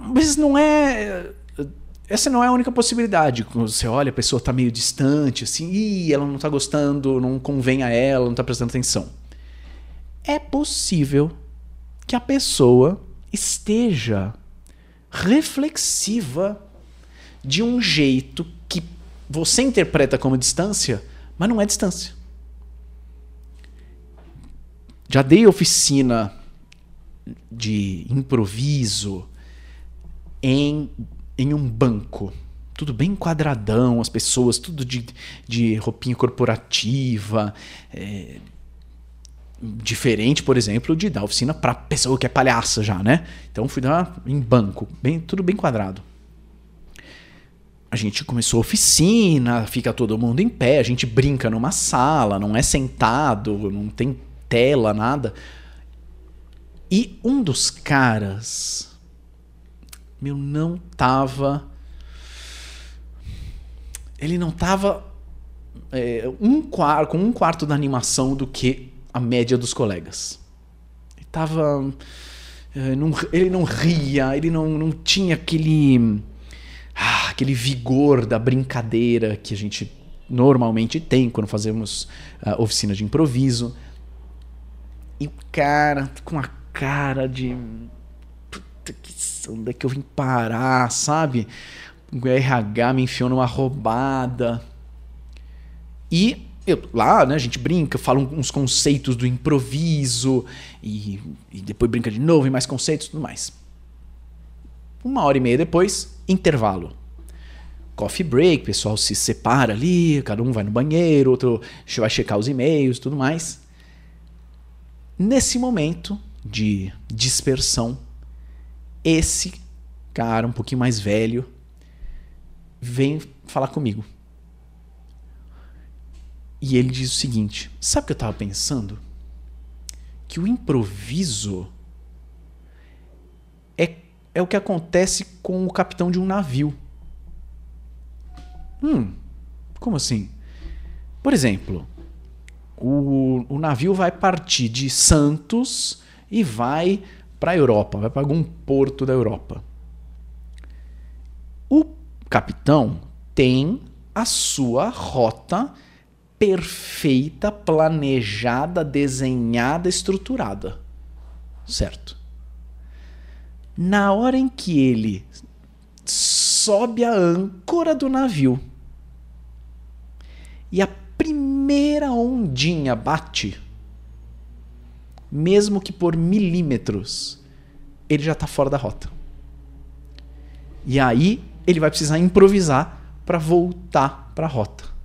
Mas 0.00 0.36
não 0.36 0.58
é. 0.58 1.30
Essa 2.08 2.28
não 2.28 2.42
é 2.42 2.48
a 2.48 2.52
única 2.52 2.72
possibilidade. 2.72 3.44
Quando 3.44 3.68
você 3.68 3.86
olha, 3.86 4.10
a 4.10 4.12
pessoa 4.12 4.38
está 4.38 4.52
meio 4.52 4.72
distante, 4.72 5.44
assim, 5.44 5.70
e 5.70 6.12
ela 6.12 6.26
não 6.26 6.34
está 6.34 6.48
gostando, 6.48 7.20
não 7.20 7.38
convém 7.38 7.84
a 7.84 7.88
ela, 7.88 8.24
não 8.24 8.32
está 8.32 8.42
prestando 8.42 8.70
atenção. 8.70 9.10
É 10.24 10.40
possível 10.40 11.30
que 12.04 12.16
a 12.16 12.20
pessoa 12.20 13.00
esteja 13.32 14.34
reflexiva 15.10 16.60
de 17.44 17.62
um 17.62 17.80
jeito 17.80 18.46
que 18.68 18.82
você 19.28 19.62
interpreta 19.62 20.18
como 20.18 20.36
distância, 20.36 21.02
mas 21.38 21.48
não 21.48 21.60
é 21.60 21.66
distância. 21.66 22.12
Já 25.08 25.22
dei 25.22 25.46
oficina 25.46 26.34
de 27.50 28.06
improviso 28.10 29.26
em, 30.42 30.90
em 31.36 31.54
um 31.54 31.68
banco. 31.68 32.32
Tudo 32.74 32.92
bem 32.92 33.16
quadradão, 33.16 34.00
as 34.00 34.08
pessoas, 34.08 34.58
tudo 34.58 34.84
de, 34.84 35.06
de 35.46 35.76
roupinha 35.76 36.14
corporativa. 36.14 37.54
É, 37.92 38.38
diferente, 39.60 40.42
por 40.42 40.56
exemplo, 40.56 40.94
de 40.94 41.10
dar 41.10 41.24
oficina 41.24 41.52
para 41.52 41.74
pessoa 41.74 42.18
que 42.18 42.26
é 42.26 42.28
palhaça 42.28 42.82
já, 42.82 43.02
né? 43.02 43.26
Então 43.50 43.68
fui 43.68 43.82
dar 43.82 44.20
em 44.24 44.38
banco, 44.38 44.88
bem, 45.02 45.18
tudo 45.18 45.42
bem 45.42 45.56
quadrado. 45.56 46.02
A 47.90 47.96
gente 47.96 48.24
começou 48.24 48.58
a 48.58 48.60
oficina, 48.60 49.66
fica 49.66 49.92
todo 49.92 50.18
mundo 50.18 50.40
em 50.40 50.48
pé, 50.48 50.78
a 50.78 50.82
gente 50.82 51.06
brinca 51.06 51.48
numa 51.48 51.72
sala, 51.72 52.38
não 52.38 52.54
é 52.54 52.62
sentado, 52.62 53.70
não 53.70 53.88
tem 53.88 54.18
tela, 54.48 54.92
nada. 54.92 55.34
E 56.90 57.18
um 57.24 57.42
dos 57.42 57.70
caras, 57.70 58.90
meu, 60.20 60.36
não 60.36 60.78
tava. 60.96 61.66
Ele 64.18 64.36
não 64.36 64.50
tava 64.50 65.04
é, 65.90 66.30
um 66.40 66.62
com 66.62 67.18
um 67.18 67.32
quarto 67.32 67.64
da 67.64 67.74
animação 67.74 68.34
do 68.34 68.46
que 68.46 68.92
a 69.12 69.20
média 69.20 69.56
dos 69.56 69.74
colegas. 69.74 70.38
Ele 71.16 71.26
tava. 71.30 71.92
Eh, 72.74 72.94
ele 73.32 73.50
não 73.50 73.64
ria, 73.64 74.36
ele 74.36 74.50
não, 74.50 74.68
não 74.68 74.90
tinha 74.90 75.34
aquele. 75.34 76.22
Ah, 76.94 77.30
aquele 77.30 77.54
vigor 77.54 78.26
da 78.26 78.38
brincadeira 78.38 79.36
que 79.36 79.54
a 79.54 79.56
gente 79.56 79.92
normalmente 80.28 81.00
tem 81.00 81.30
quando 81.30 81.46
fazemos 81.46 82.08
uh, 82.44 82.60
oficina 82.60 82.94
de 82.94 83.04
improviso. 83.04 83.76
E 85.20 85.26
o 85.26 85.32
cara 85.50 86.10
com 86.24 86.38
a 86.38 86.48
cara 86.72 87.28
de. 87.28 87.56
Puta 88.50 88.92
que 88.92 89.12
onde 89.48 89.70
é 89.70 89.72
que 89.72 89.86
eu 89.86 89.90
vim 89.90 90.00
parar, 90.00 90.90
sabe? 90.90 91.48
O 92.12 92.26
RH 92.26 92.92
me 92.92 93.02
enfiou 93.02 93.28
numa 93.28 93.46
roubada. 93.46 94.62
E 96.10 96.47
eu, 96.70 96.82
lá, 96.92 97.24
né, 97.26 97.34
a 97.34 97.38
gente 97.38 97.58
brinca, 97.58 97.98
fala 97.98 98.18
uns 98.20 98.50
conceitos 98.50 99.16
do 99.16 99.26
improviso 99.26 100.44
e, 100.82 101.20
e 101.52 101.60
depois 101.60 101.90
brinca 101.90 102.10
de 102.10 102.20
novo 102.20 102.46
e 102.46 102.50
mais 102.50 102.66
conceitos 102.66 103.06
e 103.06 103.10
tudo 103.10 103.22
mais. 103.22 103.52
Uma 105.04 105.24
hora 105.24 105.38
e 105.38 105.40
meia 105.40 105.56
depois, 105.58 106.16
intervalo. 106.28 106.96
Coffee 107.94 108.24
break, 108.24 108.62
o 108.62 108.66
pessoal 108.66 108.96
se 108.96 109.14
separa 109.14 109.72
ali, 109.72 110.22
cada 110.22 110.42
um 110.42 110.52
vai 110.52 110.62
no 110.62 110.70
banheiro, 110.70 111.30
outro 111.30 111.60
vai 111.96 112.10
checar 112.10 112.38
os 112.38 112.46
e-mails 112.46 112.98
tudo 112.98 113.16
mais. 113.16 113.60
Nesse 115.18 115.58
momento 115.58 116.18
de 116.44 116.92
dispersão, 117.08 117.98
esse 119.02 119.52
cara 120.14 120.46
um 120.46 120.52
pouquinho 120.52 120.78
mais 120.78 121.00
velho 121.00 121.48
vem 122.80 123.20
falar 123.46 123.68
comigo. 123.68 124.04
E 126.60 126.76
ele 126.76 126.90
diz 126.90 127.12
o 127.12 127.16
seguinte: 127.16 127.70
sabe 127.80 128.04
o 128.04 128.06
que 128.06 128.12
eu 128.12 128.14
estava 128.14 128.32
pensando? 128.32 128.98
Que 130.26 130.40
o 130.40 130.46
improviso 130.46 131.68
é, 133.76 133.96
é 134.34 134.42
o 134.42 134.46
que 134.46 134.56
acontece 134.56 135.24
com 135.42 135.66
o 135.66 135.72
capitão 135.72 136.10
de 136.10 136.18
um 136.18 136.26
navio. 136.26 136.74
Hum, 138.82 139.12
como 139.80 139.96
assim? 139.96 140.30
Por 141.22 141.32
exemplo, 141.32 141.86
o, 142.76 143.44
o 143.48 143.58
navio 143.58 143.94
vai 143.94 144.10
partir 144.10 144.68
de 144.68 144.88
Santos 144.88 146.02
e 146.30 146.42
vai 146.44 147.02
para 147.40 147.52
a 147.52 147.56
Europa, 147.56 147.98
vai 147.98 148.10
para 148.10 148.22
algum 148.22 148.42
porto 148.42 149.06
da 149.06 149.12
Europa. 149.12 149.62
O 151.68 151.84
capitão 152.28 153.00
tem 153.34 153.80
a 154.14 154.24
sua 154.24 154.88
rota 154.88 155.72
perfeita, 156.38 157.50
planejada, 157.50 158.84
desenhada, 158.84 159.88
estruturada. 159.88 160.80
Certo? 161.66 162.16
Na 163.76 164.12
hora 164.12 164.36
em 164.36 164.48
que 164.48 164.78
ele 164.80 165.24
sobe 166.04 167.04
a 167.04 167.12
âncora 167.12 167.94
do 167.94 168.08
navio 168.08 168.58
e 170.70 170.80
a 170.80 170.88
primeira 171.16 172.10
ondinha 172.10 172.94
bate, 172.94 173.60
mesmo 175.30 175.80
que 175.80 175.92
por 175.92 176.16
milímetros, 176.16 177.42
ele 178.08 178.22
já 178.22 178.32
está 178.32 178.46
fora 178.46 178.70
da 178.70 178.76
rota. 178.76 179.10
E 180.86 180.98
aí 180.98 181.44
ele 181.66 181.80
vai 181.80 181.90
precisar 181.90 182.18
improvisar 182.18 183.00
para 183.26 183.38
voltar 183.38 184.32
para 184.34 184.46
a 184.46 184.48
rota. 184.48 184.97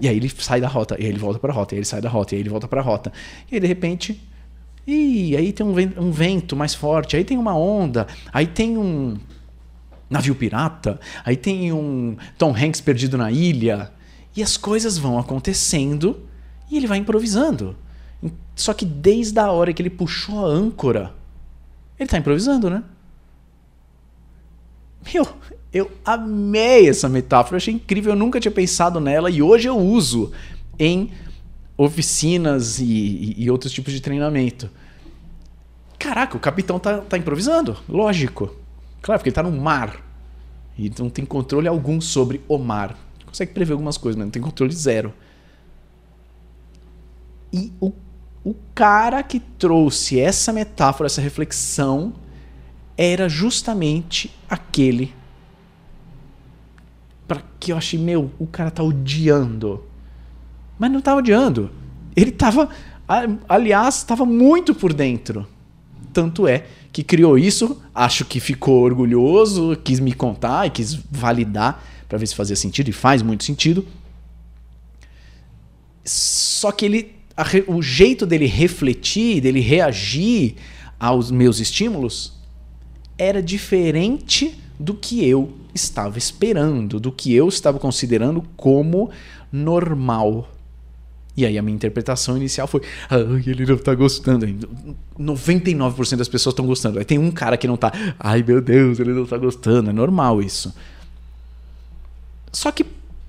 E 0.00 0.08
aí 0.08 0.16
ele 0.16 0.28
sai 0.28 0.60
da 0.60 0.68
rota, 0.68 0.96
e 0.98 1.04
aí 1.04 1.08
ele 1.08 1.18
volta 1.18 1.38
para 1.38 1.52
a 1.52 1.54
rota, 1.54 1.74
e 1.74 1.76
aí 1.76 1.78
ele 1.78 1.86
sai 1.86 2.00
da 2.00 2.08
rota, 2.08 2.34
e 2.34 2.36
aí 2.36 2.42
ele 2.42 2.50
volta 2.50 2.66
para 2.66 2.80
a 2.80 2.84
rota. 2.84 3.12
E 3.50 3.54
aí 3.54 3.60
de 3.60 3.66
repente, 3.66 4.20
e 4.86 5.36
aí 5.36 5.52
tem 5.52 5.64
um 5.64 6.10
vento, 6.10 6.56
mais 6.56 6.74
forte, 6.74 7.16
aí 7.16 7.24
tem 7.24 7.38
uma 7.38 7.56
onda, 7.56 8.06
aí 8.32 8.46
tem 8.46 8.76
um 8.76 9.16
navio 10.10 10.34
pirata, 10.34 11.00
aí 11.24 11.36
tem 11.36 11.72
um 11.72 12.16
Tom 12.36 12.54
Hanks 12.54 12.80
perdido 12.80 13.16
na 13.16 13.30
ilha, 13.30 13.92
e 14.36 14.42
as 14.42 14.56
coisas 14.56 14.98
vão 14.98 15.18
acontecendo 15.18 16.22
e 16.70 16.76
ele 16.76 16.86
vai 16.86 16.98
improvisando. 16.98 17.76
Só 18.56 18.74
que 18.74 18.84
desde 18.84 19.38
a 19.38 19.50
hora 19.50 19.72
que 19.72 19.80
ele 19.80 19.90
puxou 19.90 20.44
a 20.44 20.48
âncora, 20.48 21.14
ele 21.98 22.06
está 22.06 22.18
improvisando, 22.18 22.68
né? 22.68 22.82
Meu, 25.12 25.26
eu 25.74 25.90
amei 26.04 26.88
essa 26.88 27.08
metáfora, 27.08 27.56
achei 27.56 27.74
incrível, 27.74 28.12
eu 28.12 28.16
nunca 28.16 28.38
tinha 28.38 28.52
pensado 28.52 29.00
nela 29.00 29.28
e 29.28 29.42
hoje 29.42 29.68
eu 29.68 29.76
uso 29.76 30.30
em 30.78 31.10
oficinas 31.76 32.78
e, 32.78 32.84
e, 32.84 33.42
e 33.42 33.50
outros 33.50 33.72
tipos 33.72 33.92
de 33.92 34.00
treinamento. 34.00 34.70
caraca, 35.98 36.36
o 36.36 36.40
capitão 36.40 36.78
tá, 36.78 36.98
tá 36.98 37.18
improvisando. 37.18 37.76
Lógico. 37.88 38.54
Claro, 39.02 39.18
porque 39.18 39.30
ele 39.30 39.34
tá 39.34 39.42
no 39.42 39.50
mar. 39.50 40.00
E 40.78 40.90
não 40.96 41.10
tem 41.10 41.24
controle 41.24 41.66
algum 41.66 42.00
sobre 42.00 42.40
o 42.46 42.56
mar. 42.56 42.96
Consegue 43.26 43.52
prever 43.52 43.72
algumas 43.72 43.98
coisas, 43.98 44.16
mas 44.16 44.26
não 44.26 44.30
tem 44.30 44.40
controle 44.40 44.72
zero. 44.72 45.12
E 47.52 47.72
o, 47.80 47.92
o 48.44 48.54
cara 48.74 49.24
que 49.24 49.40
trouxe 49.40 50.20
essa 50.20 50.52
metáfora, 50.52 51.06
essa 51.06 51.20
reflexão, 51.20 52.12
era 52.96 53.28
justamente 53.28 54.32
aquele 54.48 55.12
que 57.64 57.72
eu 57.72 57.78
achei, 57.78 57.98
meu, 57.98 58.30
o 58.38 58.46
cara 58.46 58.70
tá 58.70 58.82
odiando. 58.82 59.82
Mas 60.78 60.90
não 60.92 61.00
tá 61.00 61.16
odiando. 61.16 61.70
Ele 62.14 62.30
tava, 62.30 62.68
aliás, 63.48 63.96
estava 63.96 64.26
muito 64.26 64.74
por 64.74 64.92
dentro. 64.92 65.46
Tanto 66.12 66.46
é 66.46 66.66
que 66.92 67.02
criou 67.02 67.38
isso, 67.38 67.82
acho 67.94 68.26
que 68.26 68.38
ficou 68.38 68.82
orgulhoso, 68.82 69.76
quis 69.82 69.98
me 69.98 70.12
contar 70.12 70.66
e 70.66 70.70
quis 70.70 70.94
validar 71.10 71.82
para 72.06 72.18
ver 72.18 72.26
se 72.26 72.34
fazia 72.34 72.54
sentido 72.54 72.90
e 72.90 72.92
faz 72.92 73.22
muito 73.22 73.44
sentido. 73.44 73.84
Só 76.04 76.70
que 76.70 76.84
ele 76.84 77.14
a, 77.34 77.44
o 77.66 77.80
jeito 77.82 78.26
dele 78.26 78.46
refletir, 78.46 79.40
dele 79.40 79.60
reagir 79.60 80.56
aos 81.00 81.30
meus 81.30 81.58
estímulos 81.60 82.34
era 83.16 83.42
diferente 83.42 84.54
do 84.78 84.94
que 84.94 85.26
eu 85.26 85.63
estava 85.74 86.18
esperando, 86.18 87.00
do 87.00 87.10
que 87.10 87.34
eu 87.34 87.48
estava 87.48 87.78
considerando 87.78 88.44
como 88.56 89.10
normal. 89.52 90.48
E 91.36 91.44
aí 91.44 91.58
a 91.58 91.62
minha 91.62 91.74
interpretação 91.74 92.36
inicial 92.36 92.66
foi: 92.66 92.82
ele 93.46 93.66
não 93.66 93.76
tá 93.76 93.94
gostando. 93.94 94.46
99% 95.18 96.16
das 96.16 96.28
pessoas 96.28 96.52
estão 96.52 96.66
gostando. 96.66 96.98
Aí 96.98 97.04
tem 97.04 97.18
um 97.18 97.30
cara 97.30 97.56
que 97.56 97.66
não 97.66 97.76
tá. 97.76 97.92
Ai 98.18 98.42
meu 98.42 98.60
Deus, 98.60 99.00
ele 99.00 99.12
não 99.12 99.26
tá 99.26 99.36
gostando. 99.36 99.90
É 99.90 99.92
normal 99.92 100.40
isso. 100.40 100.72
Só 102.52 102.70
que 102.70 102.86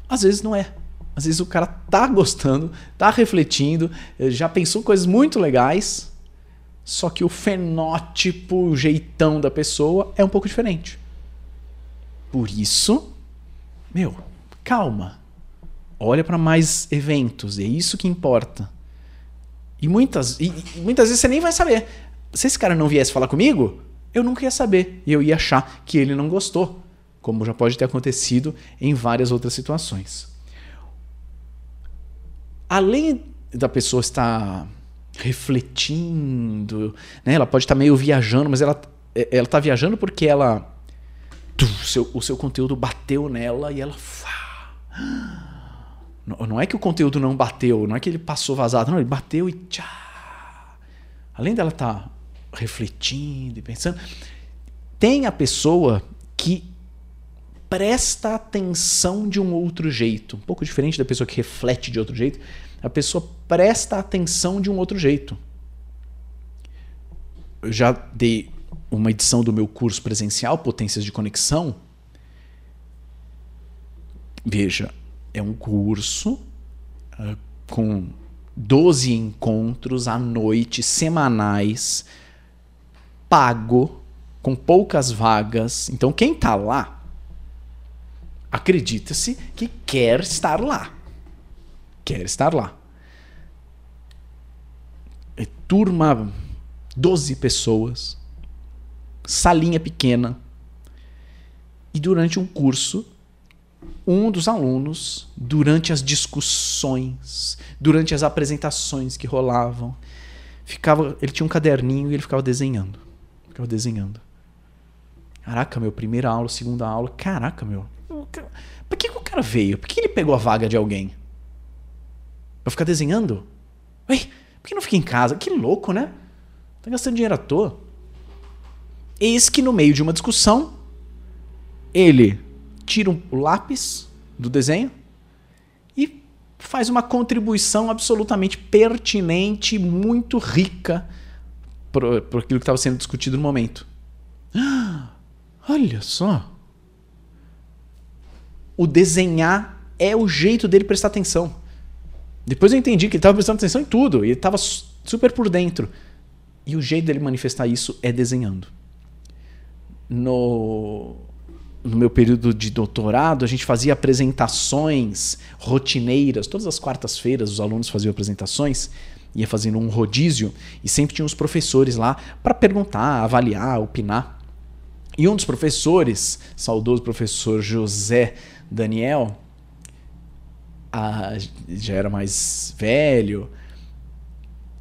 às 0.07 0.21
vezes 0.21 0.43
não 0.43 0.55
é. 0.55 0.71
Às 1.15 1.25
vezes 1.25 1.39
o 1.39 1.45
cara 1.45 1.65
tá 1.65 2.05
gostando, 2.07 2.71
tá 2.97 3.09
refletindo, 3.09 3.89
já 4.19 4.49
pensou 4.49 4.83
coisas 4.83 5.05
muito 5.05 5.39
legais, 5.39 6.11
só 6.83 7.09
que 7.09 7.23
o 7.23 7.29
fenótipo, 7.29 8.67
o 8.67 8.75
jeitão 8.75 9.39
da 9.39 9.49
pessoa 9.49 10.13
é 10.17 10.25
um 10.25 10.27
pouco 10.27 10.45
diferente. 10.45 10.99
Por 12.31 12.49
isso, 12.49 13.13
meu, 13.93 14.15
calma. 14.63 15.19
Olha 15.99 16.23
para 16.23 16.37
mais 16.37 16.91
eventos, 16.91 17.57
é 17.57 17.63
isso 17.63 17.97
que 17.97 18.07
importa. 18.07 18.69
E 19.81 19.87
muitas, 19.87 20.39
e, 20.39 20.53
e 20.75 20.79
muitas 20.79 21.07
vezes 21.07 21.21
você 21.21 21.27
nem 21.27 21.39
vai 21.39 21.51
saber. 21.51 21.87
Se 22.33 22.47
esse 22.47 22.59
cara 22.59 22.75
não 22.75 22.87
viesse 22.87 23.11
falar 23.11 23.27
comigo, 23.27 23.81
eu 24.13 24.23
nunca 24.23 24.43
ia 24.43 24.51
saber. 24.51 25.01
E 25.05 25.13
eu 25.13 25.21
ia 25.21 25.35
achar 25.35 25.83
que 25.85 25.97
ele 25.97 26.15
não 26.15 26.27
gostou, 26.27 26.81
como 27.21 27.45
já 27.45 27.53
pode 27.53 27.77
ter 27.77 27.85
acontecido 27.85 28.53
em 28.79 28.93
várias 28.93 29.31
outras 29.31 29.53
situações. 29.53 30.27
Além 32.67 33.23
da 33.53 33.69
pessoa 33.69 34.01
estar 34.01 34.67
refletindo, 35.17 36.93
né? 37.23 37.33
ela 37.33 37.45
pode 37.45 37.63
estar 37.63 37.75
meio 37.75 37.95
viajando, 37.95 38.49
mas 38.49 38.61
ela 38.61 38.79
ela 39.31 39.45
está 39.45 39.61
viajando 39.61 39.95
porque 39.95 40.27
ela 40.27 40.74
o 41.63 41.85
seu, 41.85 42.09
o 42.13 42.21
seu 42.21 42.35
conteúdo 42.35 42.75
bateu 42.75 43.29
nela 43.29 43.71
e 43.71 43.79
ela. 43.79 43.95
Não, 46.25 46.47
não 46.47 46.61
é 46.61 46.65
que 46.65 46.75
o 46.75 46.79
conteúdo 46.79 47.19
não 47.19 47.35
bateu, 47.35 47.87
não 47.87 47.95
é 47.95 47.99
que 47.99 48.09
ele 48.09 48.17
passou 48.17 48.55
vazado, 48.55 48.91
não, 48.91 48.97
ele 48.97 49.07
bateu 49.07 49.47
e 49.47 49.53
tchá. 49.53 50.75
Além 51.33 51.53
dela 51.53 51.69
estar 51.69 51.93
tá 51.93 52.09
refletindo 52.53 53.59
e 53.59 53.61
pensando, 53.61 53.99
tem 54.99 55.25
a 55.25 55.31
pessoa 55.31 56.01
que 56.35 56.63
presta 57.69 58.35
atenção 58.35 59.27
de 59.27 59.39
um 59.39 59.53
outro 59.53 59.89
jeito, 59.91 60.35
um 60.35 60.39
pouco 60.39 60.63
diferente 60.63 60.97
da 60.97 61.05
pessoa 61.05 61.27
que 61.27 61.35
reflete 61.35 61.91
de 61.91 61.99
outro 61.99 62.15
jeito. 62.15 62.39
A 62.81 62.89
pessoa 62.89 63.27
presta 63.47 63.97
atenção 63.97 64.61
de 64.61 64.69
um 64.69 64.77
outro 64.77 64.97
jeito. 64.97 65.37
Eu 67.61 67.71
já 67.71 67.91
dei 67.91 68.49
uma 68.95 69.11
edição 69.11 69.43
do 69.43 69.53
meu 69.53 69.67
curso 69.67 70.01
presencial, 70.01 70.57
Potências 70.57 71.03
de 71.03 71.11
Conexão. 71.11 71.75
Veja, 74.45 74.93
é 75.33 75.41
um 75.41 75.53
curso 75.53 76.39
uh, 77.19 77.37
com 77.67 78.07
12 78.55 79.13
encontros 79.13 80.07
à 80.07 80.17
noite, 80.17 80.81
semanais, 80.81 82.05
pago, 83.27 84.01
com 84.41 84.55
poucas 84.55 85.11
vagas. 85.11 85.89
Então, 85.89 86.13
quem 86.13 86.33
está 86.33 86.55
lá, 86.55 87.03
acredita-se 88.51 89.35
que 89.55 89.67
quer 89.85 90.21
estar 90.21 90.61
lá. 90.61 90.93
Quer 92.05 92.21
estar 92.21 92.53
lá. 92.53 92.77
É 95.35 95.45
turma, 95.67 96.31
12 96.95 97.35
pessoas 97.35 98.17
salinha 99.25 99.79
pequena. 99.79 100.37
E 101.93 101.99
durante 101.99 102.39
um 102.39 102.45
curso, 102.45 103.05
um 104.05 104.29
dos 104.29 104.47
alunos, 104.47 105.27
durante 105.35 105.91
as 105.93 106.03
discussões, 106.03 107.57
durante 107.79 108.13
as 108.13 108.23
apresentações 108.23 109.17
que 109.17 109.25
rolavam, 109.25 109.95
ficava, 110.65 111.17
ele 111.21 111.31
tinha 111.31 111.45
um 111.45 111.49
caderninho 111.49 112.11
e 112.11 112.13
ele 112.13 112.21
ficava 112.21 112.41
desenhando. 112.41 112.99
Ficava 113.47 113.67
desenhando. 113.67 114.19
Caraca, 115.43 115.79
meu, 115.79 115.91
primeira 115.91 116.29
aula, 116.29 116.49
segunda 116.49 116.87
aula. 116.87 117.09
Caraca, 117.09 117.65
meu. 117.65 117.85
Por 118.07 118.97
que, 118.97 119.09
que 119.09 119.17
o 119.17 119.21
cara 119.21 119.41
veio? 119.41 119.77
Por 119.77 119.87
que 119.87 119.99
ele 119.99 120.09
pegou 120.09 120.33
a 120.33 120.37
vaga 120.37 120.67
de 120.67 120.75
alguém? 120.75 121.13
Pra 122.63 122.71
ficar 122.71 122.83
desenhando? 122.83 123.45
Ué, 124.09 124.17
por 124.61 124.69
que 124.69 124.75
não 124.75 124.81
fica 124.81 124.95
em 124.95 125.01
casa? 125.01 125.35
Que 125.35 125.49
louco, 125.49 125.91
né? 125.93 126.11
Tá 126.81 126.89
gastando 126.89 127.15
dinheiro 127.15 127.35
à 127.35 127.37
toa. 127.37 127.79
Eis 129.19 129.49
que 129.49 129.61
no 129.61 129.71
meio 129.71 129.93
de 129.93 130.03
uma 130.03 130.11
discussão, 130.11 130.73
ele 131.93 132.39
tira 132.85 133.09
o 133.09 133.35
lápis 133.37 134.07
do 134.37 134.49
desenho 134.49 134.91
e 135.95 136.21
faz 136.59 136.89
uma 136.89 137.01
contribuição 137.01 137.89
absolutamente 137.89 138.57
pertinente, 138.57 139.79
muito 139.79 140.37
rica 140.37 141.07
por 141.91 142.05
aquilo 142.15 142.59
que 142.59 142.63
estava 142.63 142.77
sendo 142.77 142.97
discutido 142.97 143.37
no 143.37 143.43
momento. 143.43 143.87
olha 145.69 146.01
só. 146.01 146.51
O 148.75 148.85
desenhar 148.85 149.89
é 149.97 150.13
o 150.13 150.27
jeito 150.27 150.67
dele 150.67 150.83
prestar 150.83 151.07
atenção. 151.07 151.55
Depois 152.45 152.73
eu 152.73 152.77
entendi 152.77 153.07
que 153.07 153.15
ele 153.15 153.19
estava 153.19 153.33
prestando 153.33 153.57
atenção 153.57 153.79
em 153.79 153.85
tudo, 153.85 154.25
ele 154.25 154.33
estava 154.33 154.57
super 154.57 155.31
por 155.31 155.49
dentro. 155.49 155.89
E 156.65 156.75
o 156.75 156.81
jeito 156.81 157.05
dele 157.05 157.19
manifestar 157.19 157.65
isso 157.65 157.97
é 158.03 158.11
desenhando 158.11 158.67
no, 160.09 161.15
no 161.83 161.97
meu 161.97 162.09
período 162.09 162.53
de 162.53 162.69
doutorado, 162.69 163.45
a 163.45 163.47
gente 163.47 163.65
fazia 163.65 163.93
apresentações 163.93 165.37
rotineiras. 165.57 166.47
Todas 166.47 166.67
as 166.67 166.79
quartas-feiras 166.79 167.51
os 167.51 167.59
alunos 167.59 167.89
faziam 167.89 168.11
apresentações, 168.11 168.89
ia 169.35 169.47
fazendo 169.47 169.77
um 169.77 169.89
rodízio 169.89 170.53
e 170.83 170.89
sempre 170.89 171.15
tinha 171.15 171.25
os 171.25 171.33
professores 171.33 171.95
lá 171.95 172.17
para 172.41 172.53
perguntar, 172.53 173.23
avaliar, 173.23 173.79
opinar. 173.79 174.39
E 175.17 175.27
um 175.27 175.35
dos 175.35 175.45
professores, 175.45 176.39
saudoso 176.55 177.01
professor 177.01 177.61
José 177.61 178.35
Daniel, 178.69 179.37
a, 180.91 181.37
já 181.69 181.93
era 181.93 182.09
mais 182.09 182.73
velho, 182.77 183.49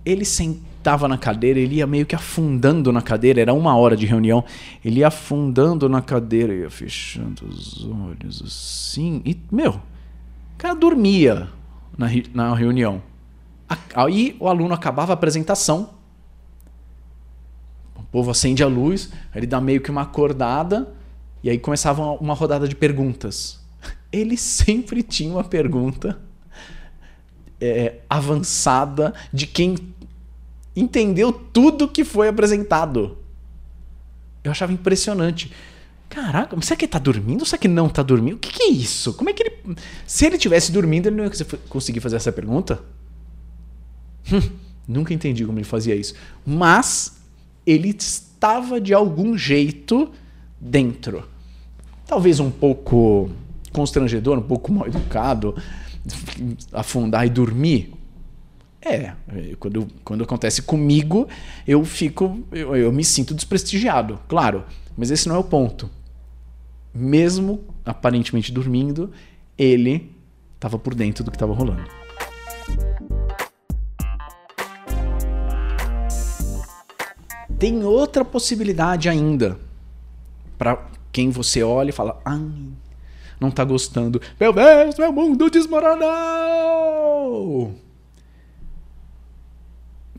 ele 0.04 0.24
sentou 0.24 0.73
estava 0.84 1.08
na 1.08 1.16
cadeira, 1.16 1.58
ele 1.58 1.76
ia 1.76 1.86
meio 1.86 2.04
que 2.04 2.14
afundando 2.14 2.92
na 2.92 3.00
cadeira, 3.00 3.40
era 3.40 3.54
uma 3.54 3.74
hora 3.74 3.96
de 3.96 4.04
reunião, 4.04 4.44
ele 4.84 5.00
ia 5.00 5.08
afundando 5.08 5.88
na 5.88 6.02
cadeira, 6.02 6.54
ia 6.54 6.68
fechando 6.68 7.48
os 7.48 7.82
olhos 7.86 8.42
assim, 8.42 9.22
e, 9.24 9.34
meu, 9.50 9.70
o 9.70 10.58
cara 10.58 10.74
dormia 10.74 11.48
na, 11.96 12.08
na 12.34 12.54
reunião. 12.54 13.02
Aí 13.94 14.36
o 14.38 14.46
aluno 14.46 14.74
acabava 14.74 15.12
a 15.12 15.14
apresentação, 15.14 15.88
o 17.96 18.02
povo 18.02 18.30
acende 18.30 18.62
a 18.62 18.66
luz, 18.66 19.10
ele 19.34 19.46
dá 19.46 19.62
meio 19.62 19.80
que 19.80 19.90
uma 19.90 20.02
acordada, 20.02 20.92
e 21.42 21.48
aí 21.48 21.58
começava 21.58 22.02
uma, 22.02 22.12
uma 22.12 22.34
rodada 22.34 22.68
de 22.68 22.76
perguntas. 22.76 23.58
Ele 24.12 24.36
sempre 24.36 25.02
tinha 25.02 25.30
uma 25.30 25.44
pergunta 25.44 26.18
é, 27.60 28.00
avançada 28.08 29.14
de 29.32 29.46
quem 29.46 29.76
entendeu 30.74 31.32
tudo 31.32 31.88
que 31.88 32.04
foi 32.04 32.28
apresentado. 32.28 33.18
Eu 34.42 34.50
achava 34.50 34.72
impressionante. 34.72 35.50
Caraca, 36.08 36.60
será 36.62 36.76
que 36.76 36.84
ele 36.84 36.92
tá 36.92 36.98
dormindo 36.98 37.44
será 37.44 37.58
que 37.58 37.66
não 37.66 37.88
tá 37.88 38.02
dormindo? 38.02 38.36
O 38.36 38.38
que, 38.38 38.52
que 38.52 38.62
é 38.62 38.68
isso? 38.68 39.14
Como 39.14 39.30
é 39.30 39.32
que 39.32 39.42
ele. 39.42 39.76
Se 40.06 40.26
ele 40.26 40.38
tivesse 40.38 40.70
dormindo, 40.70 41.08
ele 41.08 41.16
não 41.16 41.24
ia 41.24 41.30
conseguir 41.68 42.00
fazer 42.00 42.16
essa 42.16 42.30
pergunta? 42.30 42.80
Hum, 44.32 44.40
nunca 44.86 45.12
entendi 45.12 45.44
como 45.44 45.58
ele 45.58 45.64
fazia 45.64 45.94
isso. 45.94 46.14
Mas 46.46 47.16
ele 47.66 47.88
estava 47.88 48.80
de 48.80 48.94
algum 48.94 49.36
jeito 49.36 50.12
dentro. 50.60 51.24
Talvez 52.06 52.38
um 52.38 52.50
pouco 52.50 53.30
constrangedor, 53.72 54.38
um 54.38 54.42
pouco 54.42 54.70
mal 54.70 54.86
educado, 54.86 55.56
afundar 56.72 57.26
e 57.26 57.30
dormir. 57.30 57.92
É, 58.84 59.14
quando, 59.58 59.88
quando 60.04 60.24
acontece 60.24 60.60
comigo, 60.62 61.26
eu 61.66 61.82
fico. 61.84 62.44
Eu, 62.52 62.76
eu 62.76 62.92
me 62.92 63.02
sinto 63.02 63.34
desprestigiado, 63.34 64.20
claro. 64.28 64.64
Mas 64.96 65.10
esse 65.10 65.26
não 65.28 65.36
é 65.36 65.38
o 65.38 65.44
ponto. 65.44 65.90
Mesmo 66.92 67.64
aparentemente 67.84 68.52
dormindo, 68.52 69.10
ele 69.58 70.12
estava 70.54 70.78
por 70.78 70.94
dentro 70.94 71.24
do 71.24 71.30
que 71.30 71.36
estava 71.36 71.52
rolando. 71.54 71.84
Tem 77.58 77.82
outra 77.84 78.24
possibilidade 78.24 79.08
ainda. 79.08 79.58
Para 80.58 80.86
quem 81.10 81.30
você 81.30 81.62
olha 81.62 81.88
e 81.90 81.92
fala, 81.92 82.20
ai, 82.24 82.50
não 83.40 83.50
tá 83.50 83.64
gostando. 83.64 84.20
Meu 84.38 84.52
Deus, 84.52 84.98
meu 84.98 85.12
mundo 85.12 85.48
desmoronou! 85.50 86.04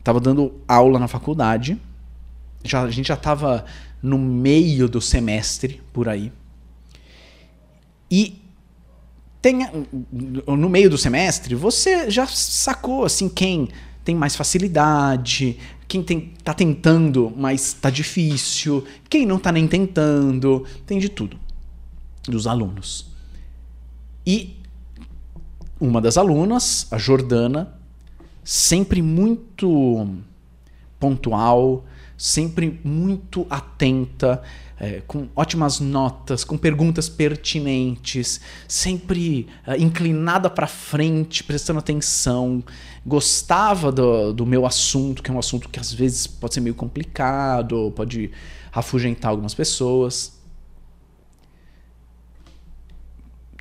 Tava 0.06 0.20
dando 0.20 0.54
aula 0.68 1.00
na 1.00 1.08
faculdade. 1.08 1.76
Já, 2.62 2.82
a 2.82 2.90
gente 2.92 3.08
já 3.08 3.16
tava 3.16 3.64
no 4.00 4.16
meio 4.16 4.88
do 4.88 5.00
semestre, 5.00 5.82
por 5.92 6.08
aí. 6.08 6.30
E 8.08 8.40
tem, 9.42 9.68
no 10.46 10.70
meio 10.70 10.88
do 10.88 10.96
semestre, 10.96 11.56
você 11.56 12.08
já 12.08 12.24
sacou 12.24 13.04
assim 13.04 13.28
quem 13.28 13.68
tem 14.04 14.14
mais 14.14 14.36
facilidade, 14.36 15.58
quem 15.88 16.04
tem, 16.04 16.32
tá 16.44 16.54
tentando, 16.54 17.32
mas 17.36 17.72
tá 17.72 17.90
difícil, 17.90 18.84
quem 19.10 19.26
não 19.26 19.40
tá 19.40 19.50
nem 19.50 19.66
tentando, 19.66 20.64
tem 20.86 21.00
de 21.00 21.08
tudo 21.08 21.36
dos 22.28 22.46
alunos. 22.46 23.08
E 24.24 24.56
uma 25.80 26.00
das 26.00 26.16
alunas, 26.16 26.86
a 26.92 26.96
Jordana, 26.96 27.75
sempre 28.46 29.02
muito 29.02 30.08
pontual, 31.00 31.84
sempre 32.16 32.80
muito 32.84 33.44
atenta, 33.50 34.40
é, 34.78 35.02
com 35.04 35.26
ótimas 35.34 35.80
notas, 35.80 36.44
com 36.44 36.56
perguntas 36.56 37.08
pertinentes, 37.08 38.40
sempre 38.68 39.48
é, 39.66 39.76
inclinada 39.76 40.48
para 40.48 40.68
frente, 40.68 41.42
prestando 41.42 41.80
atenção, 41.80 42.62
gostava 43.04 43.90
do, 43.90 44.32
do 44.32 44.46
meu 44.46 44.64
assunto, 44.64 45.24
que 45.24 45.30
é 45.30 45.34
um 45.34 45.40
assunto 45.40 45.68
que 45.68 45.80
às 45.80 45.92
vezes 45.92 46.28
pode 46.28 46.54
ser 46.54 46.60
meio 46.60 46.74
complicado, 46.76 47.92
pode 47.96 48.30
afugentar 48.72 49.32
algumas 49.32 49.54
pessoas. 49.54 50.40